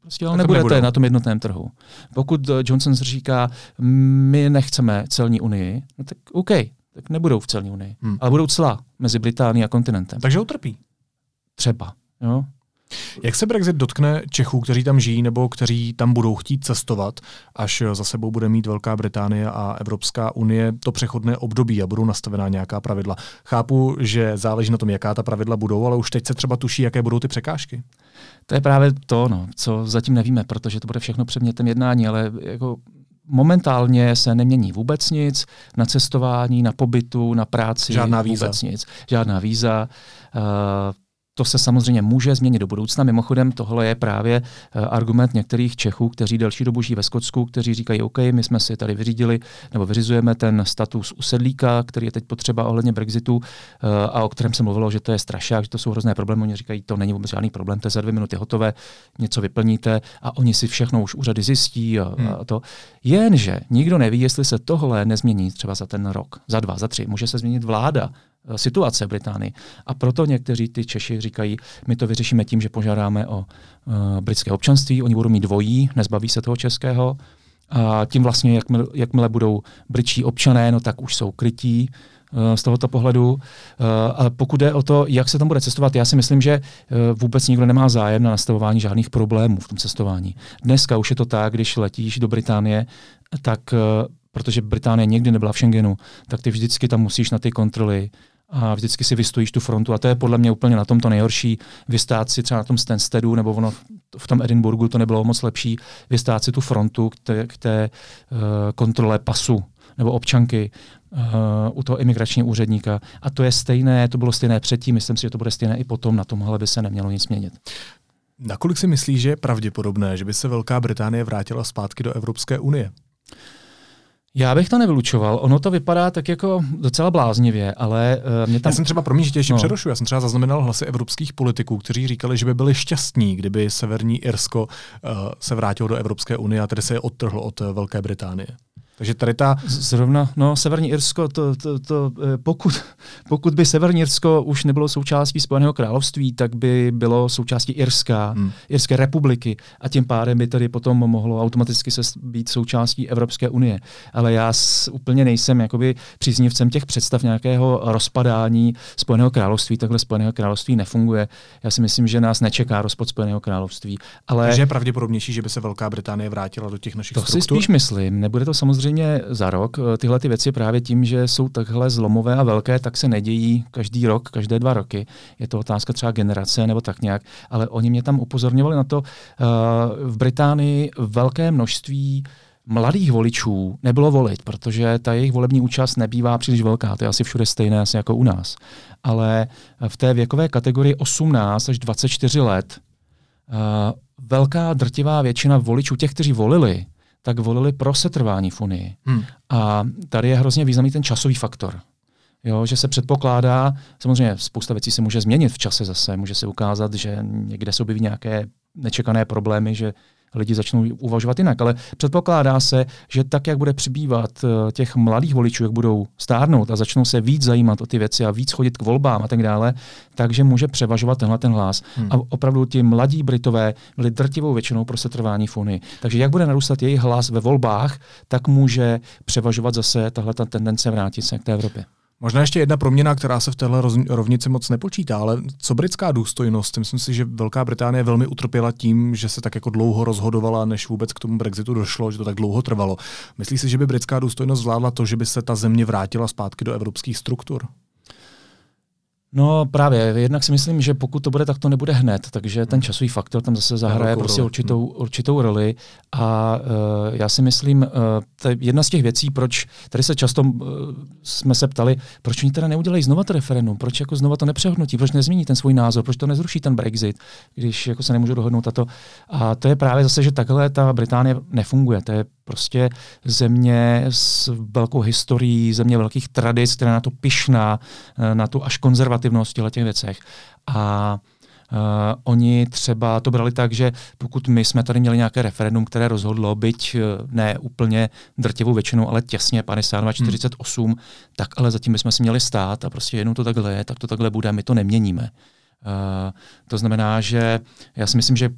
Prostě 0.01 0.27
ale 0.27 0.37
nebudete 0.37 0.65
nebudou. 0.65 0.83
na 0.83 0.91
tom 0.91 1.05
jednotném 1.05 1.41
trhu. 1.41 1.71
Pokud 2.15 2.49
eh, 2.49 2.53
Johnson 2.65 2.95
říká, 2.95 3.51
my 3.79 4.51
nechceme 4.51 5.05
celní 5.09 5.41
unii, 5.41 5.83
no 5.99 6.05
tak 6.05 6.19
OK, 6.33 6.51
tak 6.95 7.11
nebudou 7.11 7.41
v 7.41 7.47
celní 7.47 7.71
unii, 7.71 7.97
hmm. 8.01 8.19
ale 8.21 8.31
budou 8.31 8.47
cla 8.47 8.81
mezi 8.99 9.19
Británií 9.19 9.65
a 9.65 9.69
kontinentem. 9.69 10.21
Takže 10.21 10.41
utrpí. 10.41 10.79
Třeba. 11.55 11.95
Jo? 12.21 12.45
Jak 13.23 13.35
se 13.35 13.47
Brexit 13.47 13.77
dotkne 13.77 14.23
Čechů, 14.31 14.61
kteří 14.61 14.85
tam 14.85 15.01
žijí 15.01 15.23
nebo 15.23 15.49
kteří 15.49 15.93
tam 15.93 16.13
budou 16.13 16.35
chtít 16.35 16.65
cestovat, 16.65 17.21
až 17.57 17.83
za 17.93 18.05
sebou 18.05 18.31
bude 18.31 18.49
mít 18.49 18.67
Velká 18.67 18.97
Británie 18.97 19.51
a 19.51 19.77
Evropská 19.81 20.37
unie 20.37 20.73
to 20.73 20.93
přechodné 20.93 21.37
období 21.37 21.83
a 21.83 21.87
budou 21.87 22.05
nastavená 22.05 22.49
nějaká 22.49 22.81
pravidla? 22.81 23.17
Chápu, 23.45 23.97
že 24.01 24.37
záleží 24.37 24.71
na 24.71 24.79
tom, 24.79 24.91
jaká 24.91 25.15
ta 25.15 25.23
pravidla 25.23 25.57
budou, 25.57 25.87
ale 25.87 25.97
už 25.97 26.11
teď 26.11 26.27
se 26.27 26.35
třeba 26.35 26.57
tuší, 26.57 26.83
jaké 26.83 27.03
budou 27.03 27.19
ty 27.19 27.29
překážky. 27.29 27.83
To 28.47 28.55
je 28.55 28.61
právě 28.61 28.93
to, 29.07 29.29
no, 29.29 29.47
co 29.57 29.87
zatím 29.87 30.15
nevíme, 30.15 30.45
protože 30.45 30.81
to 30.81 30.87
bude 30.87 31.01
všechno 31.01 31.25
předmětem 31.25 31.67
jednání, 31.67 32.07
ale 32.07 32.33
jako 32.41 32.77
momentálně 33.27 34.17
se 34.17 34.35
nemění 34.35 34.73
vůbec 34.73 35.11
nic 35.11 35.47
na 35.77 35.87
cestování, 35.87 36.63
na 36.63 36.73
pobytu, 36.73 37.35
na 37.35 37.45
práci. 37.45 37.93
Žádná 37.93 38.23
víza. 38.23 38.47
Vůbec 38.47 38.63
nic. 38.63 38.87
Žádná 39.09 39.39
víza. 39.39 39.89
Uh, 40.37 40.43
to 41.35 41.45
se 41.45 41.59
samozřejmě 41.59 42.03
může 42.03 42.35
změnit 42.35 42.59
do 42.59 42.67
budoucna. 42.67 43.05
Mimochodem, 43.05 43.53
tohle 43.53 43.87
je 43.87 43.95
právě 43.95 44.41
uh, 44.41 44.87
argument 44.91 45.35
některých 45.35 45.77
Čechů, 45.77 46.09
kteří 46.09 46.39
delší 46.39 46.65
dobu 46.65 46.83
žijí 46.83 46.97
ve 46.97 47.03
Skotsku, 47.03 47.45
kteří 47.45 47.75
říkají, 47.75 48.03
OK, 48.03 48.19
my 48.19 48.43
jsme 48.43 48.61
si 48.61 48.77
tady 48.77 48.95
vyřídili 48.95 49.41
nebo 49.73 49.87
vyřizujeme 49.87 50.35
ten 50.35 50.63
status 50.67 51.13
usedlíka, 51.13 51.83
který 51.83 52.07
je 52.07 52.13
teď 52.13 52.25
potřeba 52.25 52.65
ohledně 52.65 52.93
Brexitu 52.93 53.37
uh, 53.37 53.43
a 54.13 54.23
o 54.23 54.29
kterém 54.29 54.55
se 54.55 54.63
mluvilo, 54.63 54.91
že 54.91 55.01
to 55.01 55.13
je 55.13 55.19
strašák, 55.19 55.65
že 55.65 55.71
to 55.71 55.79
jsou 55.79 55.91
hrozné 55.91 56.15
problémy. 56.15 56.43
Oni 56.43 56.57
říkají, 56.57 56.83
to 56.83 56.97
není 56.97 57.13
vůbec 57.13 57.31
žádný 57.31 57.51
problém, 57.51 57.81
to 57.81 57.87
je 57.87 57.91
za 57.91 58.01
dvě 58.01 58.13
minuty 58.13 58.37
hotové, 58.37 58.75
něco 59.19 59.41
vyplníte 59.41 60.01
a 60.23 60.37
oni 60.37 60.55
si 60.55 60.67
všechno 60.67 61.03
už 61.03 61.15
úřady 61.15 61.43
zjistí 61.43 62.01
a, 62.01 62.15
hmm. 62.19 62.29
a 62.41 62.45
to. 62.45 62.61
Jenže 63.05 63.61
nikdo 63.71 63.99
neví, 63.99 64.21
jestli 64.21 64.45
se 64.45 64.59
tohle 64.59 65.05
nezmění 65.05 65.51
třeba 65.51 65.75
za 65.75 65.87
ten 65.87 66.07
rok, 66.07 66.41
za 66.49 66.61
dva, 66.61 66.79
za 66.79 66.89
tři. 66.89 67.07
Může 67.07 67.27
se 67.27 67.39
změnit 67.39 67.65
vláda, 67.65 68.11
Eh, 68.11 68.34
situace 68.57 69.07
v 69.07 69.09
Británii. 69.09 69.53
A 69.87 69.95
proto 69.95 70.27
někteří 70.27 70.69
ty 70.69 70.85
Češi 70.85 71.21
říkají, 71.21 71.57
my 71.87 71.97
to 71.97 72.07
vyřešíme 72.07 72.45
tím, 72.45 72.61
že 72.61 72.69
požádáme 72.69 73.27
o 73.27 73.39
uh, 73.39 73.95
britské 74.21 74.51
občanství, 74.51 75.03
oni 75.03 75.15
budou 75.15 75.29
mít 75.29 75.41
dvojí, 75.41 75.91
nezbaví 75.97 76.29
se 76.29 76.43
toho 76.43 76.57
českého. 76.57 77.17
A 77.71 78.05
tím 78.05 78.23
vlastně, 78.23 78.55
jakmile, 78.55 78.85
jakmile 78.95 79.29
budou 79.29 79.63
britští 79.89 80.25
občané, 80.25 80.73
no 80.73 80.81
tak 80.81 81.03
už 81.03 81.15
jsou 81.15 81.31
krytí 81.31 81.89
uh, 82.33 82.55
z 82.55 82.63
tohoto 82.63 82.89
pohledu. 82.89 83.39
Ale 84.15 84.31
pokud 84.31 84.61
jde 84.61 84.73
o 84.73 84.83
to, 84.83 85.07
jak 85.09 85.29
se 85.29 85.39
tam 85.39 85.49
bude 85.49 85.61
cestovat, 85.61 85.95
já 85.95 86.05
si 86.05 86.17
myslím, 86.17 86.41
že 86.41 86.61
vůbec 87.15 87.49
nikdo 87.49 87.67
nemá 87.67 87.89
zájem 87.89 88.23
na 88.23 88.31
nastavování 88.31 88.81
žádných 88.81 89.11
problémů 89.11 89.57
v 89.61 89.69
tom 89.69 89.79
cestování. 89.79 90.35
Dneska 90.63 90.97
už 90.97 91.11
je 91.11 91.17
to 91.17 91.25
tak, 91.25 91.53
když 91.53 91.77
letíš 91.77 92.19
do 92.19 92.29
Británie, 92.29 92.87
tak 93.43 93.61
protože 94.33 94.63
Británie 94.63 95.07
nikdy 95.07 95.33
nebyla 95.33 95.53
v 95.53 95.57
Schengenu, 95.57 95.97
tak 96.29 96.43
ty 96.43 96.51
vždycky 96.51 96.89
tam 96.89 97.01
musíš 97.01 97.31
na 97.31 97.39
ty 97.39 97.51
kontroly 97.51 98.11
a 98.49 98.75
vždycky 98.75 99.05
si 99.05 99.15
vystojíš 99.15 99.53
tu 99.53 99.61
frontu. 99.61 99.93
A 99.93 99.99
to 99.99 100.09
je 100.09 100.15
podle 100.15 100.39
mě 100.39 100.51
úplně 100.51 100.77
na 100.77 100.85
tom 100.85 101.01
to 101.01 101.09
nejhorší. 101.09 101.59
Vystát 101.89 102.31
si 102.31 102.43
třeba 102.43 102.59
na 102.59 102.65
tom 102.65 102.79
Stansteadu 102.79 103.35
nebo 103.35 103.53
ono 103.53 103.73
v 104.19 104.27
tom 104.27 104.43
Edinburgu 104.43 104.89
to 104.89 104.99
nebylo 104.99 105.25
moc 105.25 105.43
lepší. 105.43 105.77
Vystát 106.11 106.45
si 106.45 106.53
tu 106.53 106.61
frontu 106.61 107.11
k 107.11 107.17
té, 107.23 107.47
k 107.47 107.57
té 107.57 107.91
uh, 108.33 108.39
kontrole 108.75 109.19
pasu 109.19 109.65
nebo 109.99 110.13
občanky 110.13 110.71
uh, 111.11 111.19
u 111.75 111.83
toho 111.83 111.99
imigračního 111.99 112.49
úředníka. 112.49 113.01
A 113.23 113.31
to 113.31 113.43
je 113.43 113.53
stejné, 113.53 114.09
to 114.09 114.19
bylo 114.19 114.33
stejné 114.33 114.61
předtím, 114.61 114.95
myslím 114.95 115.17
si, 115.17 115.23
že 115.23 115.31
to 115.31 115.39
bude 115.39 115.51
stejné 115.51 115.77
i 115.79 115.85
potom, 115.85 116.17
na 116.17 116.25
tomhle 116.25 116.59
by 116.59 116.67
se 116.67 116.83
nemělo 116.83 117.11
nic 117.11 117.29
měnit. 117.29 117.53
Nakolik 118.39 118.79
si 118.79 118.87
myslíš, 118.87 119.21
že 119.21 119.29
je 119.29 119.37
pravděpodobné, 119.37 120.17
že 120.17 120.25
by 120.25 120.35
se 120.35 120.49
Velká 120.49 120.81
Británie 120.81 121.25
vrátila 121.25 121.65
zpátky 121.65 122.03
do 122.03 122.13
Evropské 122.13 122.59
unie? 122.59 122.91
Já 124.37 124.55
bych 124.55 124.69
to 124.69 124.79
nevylučoval. 124.79 125.39
Ono 125.43 125.59
to 125.59 125.71
vypadá 125.71 126.11
tak 126.11 126.29
jako 126.29 126.65
docela 126.79 127.11
bláznivě, 127.11 127.75
ale 127.75 128.19
uh, 128.19 128.51
mě 128.51 128.61
tam... 128.61 128.71
Já 128.71 128.75
jsem 128.75 128.85
třeba, 128.85 129.03
promiň, 129.03 129.25
že 129.25 129.31
tě 129.31 129.39
ještě 129.39 129.53
no. 129.53 129.57
přerušu, 129.57 129.89
já 129.89 129.95
jsem 129.95 130.05
třeba 130.05 130.21
zaznamenal 130.21 130.63
hlasy 130.63 130.85
evropských 130.85 131.33
politiků, 131.33 131.79
kteří 131.79 132.07
říkali, 132.09 132.37
že 132.37 132.47
by 132.47 132.55
byli 132.55 132.75
šťastní, 132.75 133.37
kdyby 133.37 133.71
Severní 133.71 134.19
Irsko 134.19 134.63
uh, 134.63 135.11
se 135.41 135.55
vrátilo 135.55 135.89
do 135.89 135.97
Evropské 135.97 136.37
unie 136.37 136.61
a 136.61 136.67
tedy 136.67 136.83
se 136.83 136.95
je 136.95 137.01
odtrhlo 137.01 137.43
od 137.43 137.61
uh, 137.61 137.71
Velké 137.73 138.03
Británie. 138.03 138.47
Takže 138.97 139.15
tady 139.15 139.35
ta... 139.35 139.57
Zrovna, 139.67 140.31
no, 140.37 140.57
Severní 140.57 140.91
Irsko, 140.91 141.29
to, 141.29 141.57
to, 141.57 141.79
to, 141.79 142.13
eh, 142.23 142.39
pokud, 142.39 142.85
pokud 143.29 143.55
by 143.55 143.67
Severní 143.67 144.01
Irsko 144.01 144.43
už 144.43 144.65
nebylo 144.65 144.89
součástí 144.89 145.41
Spojeného 145.41 145.73
království, 145.73 146.33
tak 146.33 146.57
by 146.57 146.93
bylo 146.95 147.29
součástí 147.29 147.73
Irska, 147.73 148.31
hmm. 148.31 148.51
Irské 148.69 148.97
republiky 148.97 149.57
a 149.81 149.89
tím 149.89 150.05
pádem 150.05 150.39
by 150.39 150.47
tady 150.47 150.69
potom 150.69 150.97
mohlo 150.97 151.43
automaticky 151.43 151.91
se 151.91 152.01
být 152.23 152.49
součástí 152.49 153.09
Evropské 153.09 153.49
unie. 153.49 153.81
Ale 154.13 154.33
já 154.33 154.53
s, 154.53 154.91
úplně 154.93 155.25
nejsem 155.25 155.61
jakoby 155.61 155.95
příznivcem 156.19 156.71
těch 156.71 156.87
představ 156.87 157.23
nějakého 157.23 157.81
rozpadání 157.85 158.75
Spojeného 158.97 159.31
království. 159.31 159.77
Takhle 159.77 159.99
Spojeného 159.99 160.33
království 160.33 160.77
nefunguje. 160.77 161.29
Já 161.63 161.71
si 161.71 161.81
myslím, 161.81 162.07
že 162.07 162.21
nás 162.21 162.41
nečeká 162.41 162.83
rozpad 162.83 163.09
Spojeného 163.09 163.41
království. 163.41 163.99
Ale... 164.29 164.47
Takže 164.47 164.63
je 164.63 164.67
pravděpodobnější, 164.67 165.33
že 165.33 165.43
by 165.43 165.49
se 165.49 165.61
Velká 165.61 165.91
Británie 165.91 166.31
vrátila 166.31 166.71
do 166.71 166.79
těch 166.79 166.95
našich 166.95 167.15
to 167.15 167.21
struktur? 167.21 167.49
To 167.49 167.55
si 167.55 167.59
spíš 167.59 167.69
myslím. 167.69 168.21
Nebude 168.21 168.45
to 168.45 168.55
samozřejmě 168.55 168.84
samozřejmě 168.85 169.21
za 169.29 169.51
rok. 169.51 169.77
Eh, 169.79 169.99
tyhle 169.99 170.21
ty 170.21 170.29
věci 170.29 170.53
právě 170.53 170.81
tím, 170.81 171.05
že 171.05 171.29
jsou 171.29 171.49
takhle 171.49 171.91
zlomové 171.91 172.35
a 172.35 172.43
velké, 172.43 172.79
tak 172.79 172.97
se 172.97 173.09
nedějí 173.09 173.65
každý 173.71 174.07
rok, 174.07 174.29
každé 174.29 174.59
dva 174.59 174.75
roky. 174.75 175.07
Je 175.39 175.49
to 175.49 175.59
otázka 175.59 175.93
třeba 175.93 176.13
generace 176.13 176.67
nebo 176.67 176.81
tak 176.81 177.03
nějak. 177.03 177.23
Ale 177.51 177.69
oni 177.69 177.91
mě 177.91 178.03
tam 178.03 178.21
upozorňovali 178.21 178.77
na 178.77 178.85
to, 178.85 178.99
uh, 178.99 179.05
v 180.11 180.17
Británii 180.17 180.91
velké 180.99 181.51
množství 181.51 182.25
mladých 182.67 183.13
voličů 183.13 183.79
nebylo 183.83 184.11
volit, 184.11 184.43
protože 184.43 184.99
ta 184.99 185.13
jejich 185.13 185.33
volební 185.33 185.61
účast 185.61 185.97
nebývá 185.97 186.39
příliš 186.39 186.63
velká. 186.63 186.97
To 186.97 187.05
je 187.05 187.09
asi 187.09 187.25
všude 187.25 187.47
stejné 187.47 187.81
asi 187.81 187.97
jako 187.97 188.15
u 188.15 188.25
nás. 188.25 188.57
Ale 189.03 189.47
v 189.89 189.97
té 189.97 190.15
věkové 190.15 190.49
kategorii 190.49 190.95
18 190.95 191.69
až 191.69 191.79
24 191.79 192.41
let 192.41 192.81
velká 194.31 194.75
drtivá 194.75 195.23
většina 195.23 195.59
voličů, 195.59 195.97
těch, 195.97 196.11
kteří 196.11 196.33
volili, 196.33 196.87
tak 197.27 197.39
volili 197.39 197.73
pro 197.73 197.95
setrvání 197.95 198.51
v 198.51 198.61
Unii. 198.61 198.97
Hmm. 199.05 199.25
A 199.51 199.85
tady 200.09 200.29
je 200.29 200.37
hrozně 200.37 200.65
významný 200.65 200.91
ten 200.91 201.03
časový 201.03 201.35
faktor. 201.35 201.81
Jo, 202.45 202.67
že 202.67 202.77
se 202.77 202.89
předpokládá, 202.89 203.73
samozřejmě 203.99 204.39
spousta 204.39 204.75
věcí 204.75 204.91
se 204.91 205.03
může 205.03 205.21
změnit 205.21 205.49
v 205.49 205.59
čase 205.59 205.85
zase, 205.85 206.17
může 206.17 206.35
se 206.35 206.47
ukázat, 206.47 206.95
že 206.95 207.19
někde 207.23 207.73
se 207.73 207.83
objeví 207.83 208.01
nějaké 208.01 208.47
nečekané 208.75 209.25
problémy, 209.25 209.75
že 209.75 209.95
lidi 210.35 210.55
začnou 210.55 210.85
uvažovat 210.99 211.39
jinak. 211.39 211.61
Ale 211.61 211.75
předpokládá 211.97 212.61
se, 212.61 212.87
že 213.09 213.25
tak, 213.25 213.47
jak 213.47 213.59
bude 213.59 213.73
přibývat 213.73 214.31
eh, 214.45 214.73
těch 214.73 214.97
mladých 214.97 215.35
voličů, 215.35 215.63
jak 215.63 215.73
budou 215.73 216.07
stárnout 216.19 216.71
a 216.71 216.77
začnou 216.77 217.05
se 217.05 217.21
víc 217.21 217.43
zajímat 217.43 217.81
o 217.81 217.87
ty 217.87 217.99
věci 217.99 218.25
a 218.25 218.31
víc 218.31 218.53
chodit 218.53 218.77
k 218.77 218.83
volbám 218.83 219.23
a 219.23 219.29
tak 219.29 219.43
dále, 219.43 219.75
takže 220.15 220.45
může 220.45 220.69
převažovat 220.69 221.19
tenhle 221.19 221.39
ten 221.39 221.53
hlas. 221.53 221.83
Hmm. 221.97 222.09
A 222.11 222.17
opravdu 222.29 222.65
ti 222.65 222.83
mladí 222.83 223.23
Britové 223.23 223.75
byli 223.97 224.11
drtivou 224.11 224.55
většinou 224.55 224.85
pro 224.85 224.97
setrvání 224.97 225.47
v 225.47 225.57
Unii. 225.57 225.81
Takže 226.03 226.19
jak 226.19 226.31
bude 226.31 226.47
narůstat 226.47 226.83
jejich 226.83 227.01
hlas 227.01 227.31
ve 227.31 227.41
volbách, 227.41 227.99
tak 228.29 228.49
může 228.49 229.01
převažovat 229.25 229.75
zase 229.75 230.11
tahle 230.11 230.35
ta 230.35 230.45
tendence 230.45 230.91
vrátit 230.91 231.23
se 231.23 231.39
k 231.39 231.45
té 231.45 231.53
Evropě. 231.53 231.85
Možná 232.21 232.41
ještě 232.41 232.59
jedna 232.59 232.77
proměna, 232.77 233.15
která 233.15 233.41
se 233.41 233.51
v 233.51 233.57
téhle 233.57 233.83
rovnici 234.09 234.49
moc 234.49 234.69
nepočítá, 234.69 235.19
ale 235.19 235.43
co 235.59 235.75
britská 235.75 236.13
důstojnost? 236.13 236.79
Myslím 236.79 236.99
si, 236.99 237.15
že 237.15 237.25
Velká 237.25 237.65
Británie 237.65 238.03
velmi 238.05 238.27
utrpěla 238.27 238.73
tím, 238.73 239.15
že 239.15 239.29
se 239.29 239.41
tak 239.41 239.55
jako 239.55 239.71
dlouho 239.71 240.05
rozhodovala, 240.05 240.65
než 240.65 240.89
vůbec 240.89 241.13
k 241.13 241.21
tomu 241.21 241.39
Brexitu 241.39 241.75
došlo, 241.75 242.11
že 242.11 242.19
to 242.19 242.25
tak 242.25 242.35
dlouho 242.35 242.63
trvalo. 242.63 242.97
Myslíš 243.39 243.61
si, 243.61 243.69
že 243.69 243.79
by 243.79 243.87
britská 243.87 244.21
důstojnost 244.21 244.63
zvládla 244.63 244.91
to, 244.91 245.07
že 245.07 245.17
by 245.17 245.27
se 245.27 245.43
ta 245.43 245.55
země 245.55 245.85
vrátila 245.85 246.29
zpátky 246.29 246.65
do 246.65 246.73
evropských 246.73 247.17
struktur? 247.17 247.67
No 249.37 249.67
právě, 249.67 250.01
jednak 250.17 250.45
si 250.45 250.53
myslím, 250.53 250.81
že 250.81 250.95
pokud 250.95 251.21
to 251.21 251.31
bude, 251.31 251.45
tak 251.45 251.59
to 251.59 251.69
nebude 251.69 251.93
hned, 251.93 252.27
takže 252.31 252.67
ten 252.67 252.77
hmm. 252.77 252.83
časový 252.83 253.09
faktor 253.09 253.43
tam 253.43 253.57
zase 253.57 253.77
zahraje 253.77 254.17
prostě 254.17 254.41
roli. 254.41 254.47
určitou, 254.47 254.87
hmm. 254.87 255.01
určitou 255.01 255.43
roli 255.43 255.75
a 256.13 256.59
uh, 256.59 257.15
já 257.15 257.29
si 257.29 257.43
myslím, 257.43 257.79
uh, 257.83 257.89
to 258.43 258.49
je 258.49 258.57
jedna 258.61 258.83
z 258.83 258.89
těch 258.89 259.03
věcí, 259.03 259.31
proč, 259.31 259.67
tady 259.91 260.05
se 260.05 260.15
často 260.15 260.43
uh, 260.43 260.67
jsme 261.23 261.55
se 261.55 261.69
ptali, 261.69 261.97
proč 262.23 262.43
oni 262.43 262.53
teda 262.53 262.69
neudělají 262.69 263.03
znova 263.03 263.25
to 263.25 263.33
referendum, 263.33 263.77
proč 263.77 264.01
jako 264.01 264.17
znova 264.17 264.37
to 264.37 264.47
nepřehodnotí, 264.47 264.97
proč 264.97 265.13
nezmění 265.13 265.45
ten 265.45 265.57
svůj 265.57 265.75
názor, 265.75 266.05
proč 266.05 266.17
to 266.17 266.27
nezruší 266.27 266.61
ten 266.61 266.77
Brexit, 266.77 267.19
když 267.55 267.87
jako 267.87 268.03
se 268.03 268.13
nemůžu 268.13 268.35
dohodnout 268.35 268.69
a 268.69 268.71
to. 268.71 268.87
A 269.29 269.55
to 269.55 269.69
je 269.69 269.77
právě 269.77 270.05
zase, 270.05 270.23
že 270.23 270.33
takhle 270.33 270.71
ta 270.71 270.93
Británie 270.93 271.37
nefunguje, 271.51 272.03
to 272.03 272.13
je 272.13 272.25
prostě 272.45 272.89
země 273.25 274.05
s 274.11 274.53
velkou 274.71 275.01
historií, 275.01 275.73
země 275.73 275.99
velkých 275.99 276.29
tradic, 276.29 276.75
která 276.75 276.93
na 276.93 277.01
to 277.01 277.11
pišná, 277.11 277.81
na 278.35 278.47
tu 278.47 278.65
až 278.65 278.77
konzervativnost 279.25 279.51
v 279.51 279.71
těch 279.71 279.85
věcech. 279.85 280.19
A 280.67 281.19
Uh, 281.73 282.21
oni 282.25 282.67
třeba 282.67 283.21
to 283.21 283.31
brali 283.31 283.53
tak, 283.53 283.73
že 283.73 283.93
pokud 284.19 284.49
my 284.49 284.65
jsme 284.65 284.83
tady 284.83 285.01
měli 285.01 285.17
nějaké 285.17 285.43
referendum, 285.43 285.85
které 285.85 286.09
rozhodlo, 286.09 286.55
byť 286.55 286.95
uh, 286.95 287.01
ne 287.31 287.59
úplně 287.59 288.11
drtivou 288.39 288.75
většinou, 288.75 289.09
ale 289.09 289.23
těsně 289.23 289.63
52, 289.63 290.13
48, 290.13 290.87
hmm. 290.87 290.95
tak 291.37 291.49
ale 291.57 291.71
zatím 291.71 291.93
bychom 291.93 292.13
si 292.13 292.23
měli 292.23 292.41
stát 292.41 292.85
a 292.85 292.91
prostě 292.91 293.17
jenom 293.17 293.35
to 293.35 293.45
takhle 293.45 293.73
je, 293.73 293.85
tak 293.85 293.99
to 293.99 294.07
takhle 294.07 294.31
bude, 294.31 294.53
my 294.53 294.63
to 294.63 294.75
neměníme. 294.75 295.31
Uh, 295.85 296.33
to 296.69 296.79
znamená, 296.79 297.21
že 297.21 297.61
já 297.97 298.07
si 298.07 298.17
myslím, 298.17 298.37
že 298.37 298.51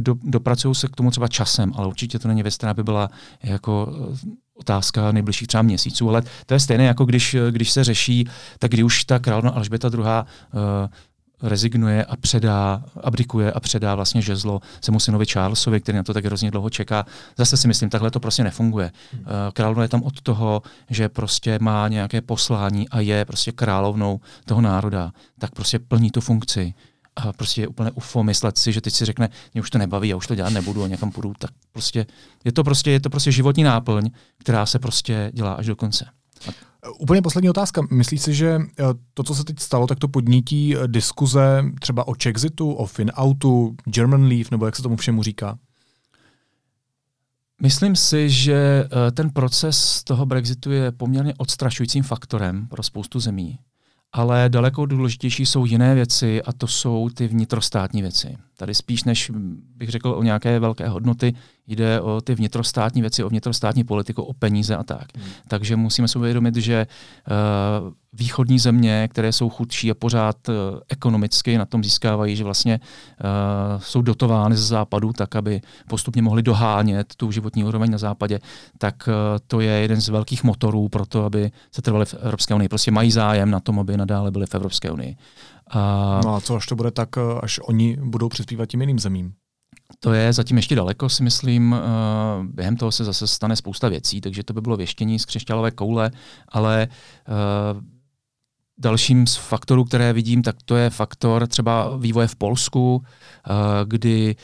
do, 0.00 0.14
dopracují 0.22 0.74
se 0.74 0.88
k 0.88 0.96
tomu 0.96 1.10
třeba 1.10 1.28
časem, 1.28 1.72
ale 1.76 1.86
určitě 1.86 2.18
to 2.18 2.28
není 2.28 2.42
věc, 2.42 2.56
která 2.56 2.74
by 2.74 2.82
byla 2.82 3.10
jako 3.42 3.94
otázka 4.60 5.12
nejbližších 5.12 5.48
třeba 5.48 5.62
měsíců, 5.62 6.08
ale 6.08 6.22
to 6.46 6.54
je 6.54 6.60
stejné, 6.60 6.84
jako 6.84 7.04
když, 7.04 7.36
když 7.50 7.70
se 7.70 7.84
řeší, 7.84 8.28
tak 8.58 8.70
kdy 8.70 8.82
už 8.82 9.04
ta 9.04 9.18
královna 9.18 9.50
Alžběta 9.50 9.90
II. 9.94 10.04
Rezignuje 11.42 12.04
a 12.04 12.16
předá, 12.16 12.84
abdikuje 13.00 13.52
a 13.52 13.60
předá 13.60 13.94
vlastně 13.94 14.22
žezlo 14.22 14.60
svému 14.80 15.00
synovi 15.00 15.26
Charlesovi, 15.26 15.80
který 15.80 15.96
na 15.96 16.02
to 16.02 16.14
tak 16.14 16.24
hrozně 16.24 16.50
dlouho 16.50 16.70
čeká. 16.70 17.06
Zase 17.36 17.56
si 17.56 17.68
myslím, 17.68 17.90
takhle 17.90 18.10
to 18.10 18.20
prostě 18.20 18.44
nefunguje. 18.44 18.92
Hmm. 19.12 19.24
Královna 19.52 19.82
je 19.82 19.88
tam 19.88 20.02
od 20.02 20.20
toho, 20.20 20.62
že 20.90 21.08
prostě 21.08 21.58
má 21.60 21.88
nějaké 21.88 22.20
poslání 22.20 22.88
a 22.88 23.00
je 23.00 23.24
prostě 23.24 23.52
královnou 23.52 24.20
toho 24.44 24.60
národa, 24.60 25.12
tak 25.38 25.50
prostě 25.50 25.78
plní 25.78 26.10
tu 26.10 26.20
funkci. 26.20 26.74
A 27.16 27.32
prostě 27.32 27.60
je 27.60 27.68
úplně 27.68 27.90
ufo 27.90 28.22
myslet 28.22 28.58
si, 28.58 28.72
že 28.72 28.80
teď 28.80 28.94
si 28.94 29.04
řekne, 29.04 29.28
mě 29.54 29.60
už 29.60 29.70
to 29.70 29.78
nebaví, 29.78 30.08
já 30.08 30.16
už 30.16 30.26
to 30.26 30.34
dělat 30.34 30.52
nebudu 30.52 30.84
a 30.84 30.88
někam 30.88 31.10
půjdu, 31.10 31.32
tak 31.38 31.50
prostě 31.72 32.06
je 32.44 32.52
to 32.52 32.64
prostě, 32.64 32.90
je 32.90 33.00
to 33.00 33.10
prostě 33.10 33.32
životní 33.32 33.62
náplň, 33.62 34.10
která 34.38 34.66
se 34.66 34.78
prostě 34.78 35.30
dělá 35.34 35.52
až 35.52 35.66
do 35.66 35.76
konce. 35.76 36.06
Úplně 36.98 37.22
poslední 37.22 37.50
otázka. 37.50 37.82
Myslíš 37.90 38.22
si, 38.22 38.34
že 38.34 38.58
eh, 38.60 38.84
to, 39.14 39.22
co 39.22 39.34
se 39.34 39.44
teď 39.44 39.60
stalo, 39.60 39.86
tak 39.86 39.98
to 39.98 40.08
podnítí 40.08 40.76
eh, 40.76 40.88
diskuze 40.88 41.64
třeba 41.80 42.08
o 42.08 42.14
Chexitu, 42.22 42.72
o 42.72 42.86
Finoutu, 42.86 43.76
German 43.84 44.24
Leave, 44.24 44.48
nebo 44.50 44.66
jak 44.66 44.76
se 44.76 44.82
tomu 44.82 44.96
všemu 44.96 45.22
říká? 45.22 45.58
Myslím 47.62 47.96
si, 47.96 48.30
že 48.30 48.54
eh, 48.84 49.10
ten 49.10 49.30
proces 49.30 50.04
toho 50.04 50.26
Brexitu 50.26 50.70
je 50.70 50.92
poměrně 50.92 51.34
odstrašujícím 51.38 52.02
faktorem 52.02 52.66
pro 52.68 52.82
spoustu 52.82 53.20
zemí. 53.20 53.58
Ale 54.12 54.48
daleko 54.48 54.86
důležitější 54.86 55.46
jsou 55.46 55.64
jiné 55.64 55.94
věci 55.94 56.42
a 56.42 56.52
to 56.52 56.66
jsou 56.66 57.10
ty 57.14 57.28
vnitrostátní 57.28 58.02
věci. 58.02 58.36
Tady 58.56 58.74
spíš 58.74 59.04
než 59.04 59.30
bych 59.76 59.88
řekl 59.88 60.08
o 60.08 60.22
nějaké 60.22 60.58
velké 60.58 60.88
hodnoty, 60.88 61.34
jde 61.70 62.00
o 62.00 62.20
ty 62.20 62.34
vnitrostátní 62.34 63.00
věci, 63.00 63.24
o 63.24 63.28
vnitrostátní 63.28 63.84
politiku, 63.84 64.22
o 64.22 64.32
peníze 64.32 64.76
a 64.76 64.82
tak. 64.82 65.06
Hmm. 65.16 65.26
Takže 65.48 65.76
musíme 65.76 66.08
si 66.08 66.18
uvědomit, 66.18 66.56
že 66.56 66.86
uh, 66.86 67.92
východní 68.12 68.58
země, 68.58 69.08
které 69.10 69.32
jsou 69.32 69.50
chudší 69.50 69.90
a 69.90 69.94
pořád 69.94 70.48
uh, 70.48 70.54
ekonomicky 70.88 71.58
na 71.58 71.66
tom 71.66 71.84
získávají, 71.84 72.36
že 72.36 72.44
vlastně 72.44 72.80
uh, 72.80 73.80
jsou 73.80 74.02
dotovány 74.02 74.56
ze 74.56 74.66
západu, 74.66 75.12
tak 75.12 75.36
aby 75.36 75.60
postupně 75.88 76.22
mohli 76.22 76.42
dohánět 76.42 77.14
tu 77.16 77.32
životní 77.32 77.64
úroveň 77.64 77.90
na 77.90 77.98
západě, 77.98 78.38
tak 78.78 79.08
uh, 79.08 79.14
to 79.46 79.60
je 79.60 79.70
jeden 79.70 80.00
z 80.00 80.08
velkých 80.08 80.44
motorů 80.44 80.88
pro 80.88 81.06
to, 81.06 81.24
aby 81.24 81.50
se 81.74 81.82
trvali 81.82 82.04
v 82.04 82.14
Evropské 82.14 82.54
unii. 82.54 82.68
Prostě 82.68 82.90
mají 82.90 83.10
zájem 83.10 83.50
na 83.50 83.60
tom, 83.60 83.80
aby 83.80 83.96
nadále 83.96 84.30
byli 84.30 84.46
v 84.46 84.54
Evropské 84.54 84.90
unii. 84.90 85.16
A, 85.70 86.20
no 86.24 86.34
a 86.34 86.40
co 86.40 86.56
až 86.56 86.66
to 86.66 86.76
bude 86.76 86.90
tak, 86.90 87.08
až 87.42 87.60
oni 87.62 87.96
budou 88.02 88.28
přispívat 88.28 88.66
tím 88.66 88.80
jiným 88.80 88.98
zemím? 88.98 89.32
To 90.00 90.12
je 90.12 90.32
zatím 90.32 90.56
ještě 90.56 90.76
daleko, 90.76 91.08
si 91.08 91.22
myslím. 91.22 91.76
Během 92.42 92.76
toho 92.76 92.92
se 92.92 93.04
zase 93.04 93.26
stane 93.26 93.56
spousta 93.56 93.88
věcí, 93.88 94.20
takže 94.20 94.42
to 94.42 94.52
by 94.52 94.60
bylo 94.60 94.76
věštění 94.76 95.18
z 95.18 95.24
křišťálové 95.24 95.70
koule, 95.70 96.10
ale 96.48 96.88
dalším 98.78 99.26
z 99.26 99.36
faktorů, 99.36 99.84
které 99.84 100.12
vidím, 100.12 100.42
tak 100.42 100.56
to 100.64 100.76
je 100.76 100.90
faktor 100.90 101.46
třeba 101.46 101.96
vývoje 101.96 102.26
v 102.26 102.36
Polsku, 102.36 103.02
kdy 103.84 104.36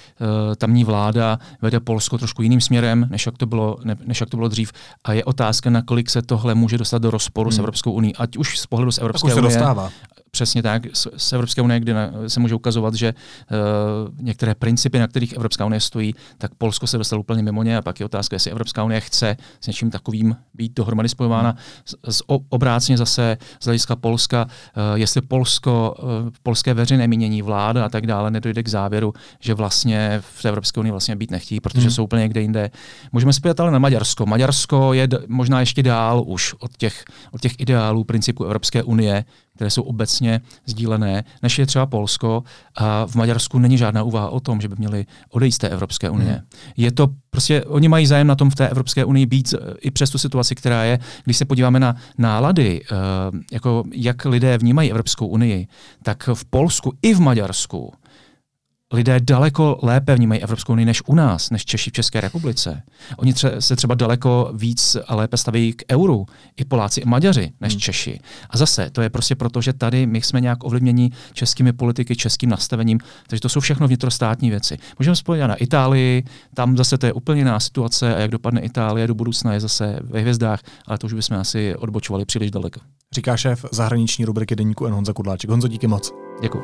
tamní 0.59 0.85
vláda 0.85 1.38
vede 1.62 1.80
Polsko 1.80 2.18
trošku 2.18 2.42
jiným 2.42 2.61
směrem, 2.61 3.06
než 3.11 3.26
jak 3.26 3.38
to 3.38 3.46
bylo, 3.46 3.78
než 4.04 4.20
jak 4.20 4.30
to 4.30 4.37
bylo 4.37 4.48
dřív. 4.48 4.72
A 5.04 5.12
je 5.12 5.24
otázka, 5.24 5.70
nakolik 5.70 6.11
se 6.11 6.22
tohle 6.22 6.54
může 6.54 6.78
dostat 6.78 7.02
do 7.02 7.11
rozporu 7.11 7.50
hmm. 7.50 7.56
s 7.56 7.59
Evropskou 7.59 7.92
unii, 7.92 8.14
ať 8.14 8.37
už 8.37 8.59
z 8.59 8.66
pohledu 8.66 8.92
z 8.92 8.98
Evropské 8.98 9.35
unie. 9.35 9.50
Se 9.50 9.59
dostává. 9.59 9.90
Přesně 10.37 10.62
tak, 10.62 10.83
z 11.16 11.33
Evropské 11.33 11.62
unie, 11.62 11.81
kdy 11.81 11.92
se 12.27 12.40
může 12.40 12.55
ukazovat, 12.55 12.94
že 12.94 13.14
uh, 13.14 14.25
některé 14.25 14.55
principy, 14.55 14.99
na 14.99 15.07
kterých 15.07 15.33
Evropská 15.33 15.66
unie 15.66 15.81
stojí, 15.81 16.14
tak 16.38 16.55
Polsko 16.55 16.87
se 16.87 16.99
dostalo 16.99 17.20
úplně 17.20 17.42
mimo 17.42 17.62
ně 17.62 17.77
a 17.77 17.83
pak 17.83 18.01
je 18.01 18.07
otázka, 18.07 18.37
jestli 18.37 18.51
Evropská 18.51 18.85
unie 18.85 19.01
chce 19.01 19.37
s 19.61 19.66
něčím 19.66 19.90
takovým 19.90 20.37
být 20.55 20.72
dohromady 20.77 21.09
spojována. 21.09 21.57
Z, 21.85 21.94
z 22.16 22.22
obrácně 22.49 22.96
zase 22.96 23.37
z 23.61 23.64
hlediska 23.64 23.96
Polska 23.96 24.44
uh, 24.44 24.51
jestli 24.94 25.20
Polsko, 25.20 25.94
uh, 26.03 26.31
polské 26.42 26.75
veřejné 26.75 27.09
mínění, 27.09 27.42
vláda 27.42 27.85
a 27.85 27.88
tak 27.88 28.07
dále 28.07 28.31
nedojde 28.31 28.62
k 28.62 28.68
závěru, 28.68 29.12
že 29.40 29.55
vlastně 29.55 30.16
v 30.20 30.44
Evropské 30.44 30.81
unii 30.81 30.90
vlastně 30.90 31.16
být 31.16 31.31
nechtí, 31.31 31.61
protože 31.61 31.81
hmm. 31.81 31.90
jsou 31.90 32.05
úplně 32.05 32.22
někde 32.22 32.40
jinde. 32.40 32.70
Můžeme 33.12 33.33
se 33.33 33.40
ale 33.59 33.70
na 33.70 33.79
Maďarsko. 33.79 34.27
Maďarsko 34.27 34.92
je 34.92 35.09
možná 35.29 35.61
ještě 35.61 35.83
dál 35.83 36.22
už 36.27 36.55
od 36.59 36.77
těch, 36.77 37.05
od 37.33 37.40
těch 37.40 37.61
ideálů 37.61 38.05
principů 38.05 38.44
Evropské 38.44 38.83
unie, 38.83 39.25
které 39.56 39.70
jsou 39.70 39.82
obecně 39.82 40.40
sdílené, 40.66 41.24
než 41.42 41.58
je 41.58 41.66
třeba 41.66 41.86
Polsko. 41.86 42.42
A 42.76 43.06
v 43.06 43.14
Maďarsku 43.14 43.58
není 43.58 43.78
žádná 43.78 44.02
úvaha 44.02 44.28
o 44.28 44.40
tom, 44.40 44.60
že 44.60 44.68
by 44.68 44.74
měli 44.78 45.06
odejít 45.30 45.52
z 45.52 45.58
té 45.58 45.68
Evropské 45.68 46.10
unie. 46.10 46.32
Hmm. 46.32 46.40
Je 46.76 46.92
to 46.92 47.08
prostě, 47.30 47.64
oni 47.64 47.88
mají 47.88 48.06
zájem 48.06 48.26
na 48.26 48.34
tom 48.34 48.50
v 48.50 48.54
té 48.54 48.68
Evropské 48.68 49.04
unii 49.04 49.26
být 49.26 49.54
i 49.80 49.90
přes 49.90 50.10
tu 50.10 50.18
situaci, 50.18 50.54
která 50.54 50.84
je. 50.84 50.98
Když 51.24 51.36
se 51.36 51.44
podíváme 51.44 51.80
na 51.80 51.96
nálady, 52.18 52.80
uh, 52.80 53.40
jako 53.52 53.84
jak 53.92 54.24
lidé 54.24 54.58
vnímají 54.58 54.90
Evropskou 54.90 55.26
unii, 55.26 55.66
tak 56.02 56.28
v 56.34 56.44
Polsku 56.44 56.92
i 57.02 57.14
v 57.14 57.20
Maďarsku 57.20 57.92
lidé 58.92 59.20
daleko 59.20 59.79
lépe 59.83 60.14
vnímají 60.14 60.42
Evropskou 60.42 60.72
unii 60.72 60.87
než 60.87 61.03
u 61.07 61.14
nás, 61.14 61.51
než 61.51 61.64
Češi 61.64 61.90
v 61.90 61.92
České 61.92 62.20
republice. 62.20 62.83
Oni 63.16 63.33
tře- 63.33 63.59
se 63.59 63.77
třeba 63.77 63.94
daleko 63.94 64.51
víc 64.55 64.96
a 65.07 65.14
lépe 65.14 65.37
staví 65.37 65.72
k 65.72 65.83
euru, 65.92 66.27
i 66.57 66.64
Poláci, 66.64 67.01
i 67.01 67.05
Maďaři, 67.05 67.53
než 67.61 67.72
hmm. 67.72 67.81
Češi. 67.81 68.20
A 68.51 68.57
zase, 68.57 68.90
to 68.90 69.03
je 69.03 69.11
prostě 69.11 69.35
proto, 69.35 69.61
že 69.61 69.72
tady 69.72 70.07
my 70.07 70.22
jsme 70.22 70.40
nějak 70.40 70.64
ovlivněni 70.64 71.11
českými 71.33 71.72
politiky, 71.72 72.16
českým 72.16 72.51
nastavením, 72.51 72.99
takže 73.27 73.40
to 73.40 73.49
jsou 73.49 73.61
všechno 73.61 73.87
vnitrostátní 73.87 74.51
věci. 74.51 74.79
Můžeme 74.99 75.16
spojit 75.16 75.40
na 75.40 75.55
Itálii, 75.55 76.25
tam 76.55 76.77
zase 76.77 76.99
to 76.99 77.07
je 77.07 77.12
úplně 77.12 77.40
jiná 77.40 77.61
situace 77.61 78.16
a 78.16 78.18
jak 78.18 78.31
dopadne 78.31 78.61
Itálie 78.61 79.07
do 79.07 79.14
budoucna 79.14 79.53
je 79.53 79.61
zase 79.61 79.99
ve 80.03 80.20
hvězdách, 80.20 80.61
ale 80.87 80.99
to 80.99 81.07
už 81.07 81.12
bychom 81.12 81.37
asi 81.37 81.77
odbočovali 81.77 82.25
příliš 82.25 82.51
daleko. 82.51 82.81
Říká 83.14 83.37
šéf 83.37 83.64
zahraniční 83.72 84.25
rubriky 84.25 84.57
deníku 84.57 84.87
N. 84.87 84.92
Honza 84.92 85.12
Kudláček. 85.12 85.51
Honzo, 85.51 85.68
díky 85.68 85.87
moc. 85.87 86.12
Děkuji. 86.42 86.62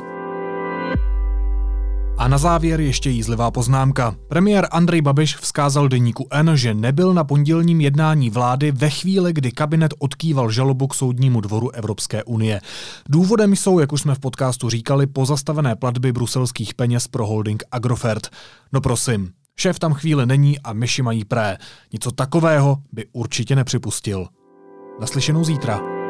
A 2.23 2.29
na 2.29 2.39
závěr 2.39 2.81
ještě 2.81 3.11
jízlivá 3.11 3.51
poznámka. 3.51 4.15
Premiér 4.29 4.69
Andrej 4.71 5.03
Babiš 5.03 5.37
vzkázal 5.37 5.89
deníku 5.89 6.27
N, 6.31 6.51
že 6.55 6.75
nebyl 6.75 7.15
na 7.15 7.25
pondělním 7.25 7.81
jednání 7.81 8.31
vlády 8.31 8.73
ve 8.73 8.91
chvíli, 8.91 9.33
kdy 9.33 9.53
kabinet 9.53 9.95
odkýval 9.99 10.51
žalobu 10.51 10.87
k 10.87 10.95
soudnímu 10.95 11.41
dvoru 11.41 11.71
Evropské 11.71 12.25
unie. 12.25 12.61
Důvodem 13.09 13.57
jsou, 13.57 13.79
jak 13.79 13.93
už 13.93 14.01
jsme 14.01 14.15
v 14.15 14.19
podcastu 14.19 14.71
říkali, 14.71 15.07
pozastavené 15.07 15.77
platby 15.77 16.13
bruselských 16.13 16.75
peněz 16.75 17.09
pro 17.09 17.27
holding 17.27 17.63
Agrofert. 17.73 18.29
No 18.73 18.81
prosím, 18.81 19.31
šéf 19.57 19.79
tam 19.79 19.93
chvíli 19.93 20.27
není 20.27 20.59
a 20.59 20.73
myši 20.73 21.03
mají 21.03 21.25
pré. 21.25 21.59
Něco 21.93 22.11
takového 22.11 22.79
by 22.93 23.07
určitě 23.13 23.57
nepřipustil. 23.57 24.27
Naslyšenou 25.01 25.45
zítra. 25.45 26.02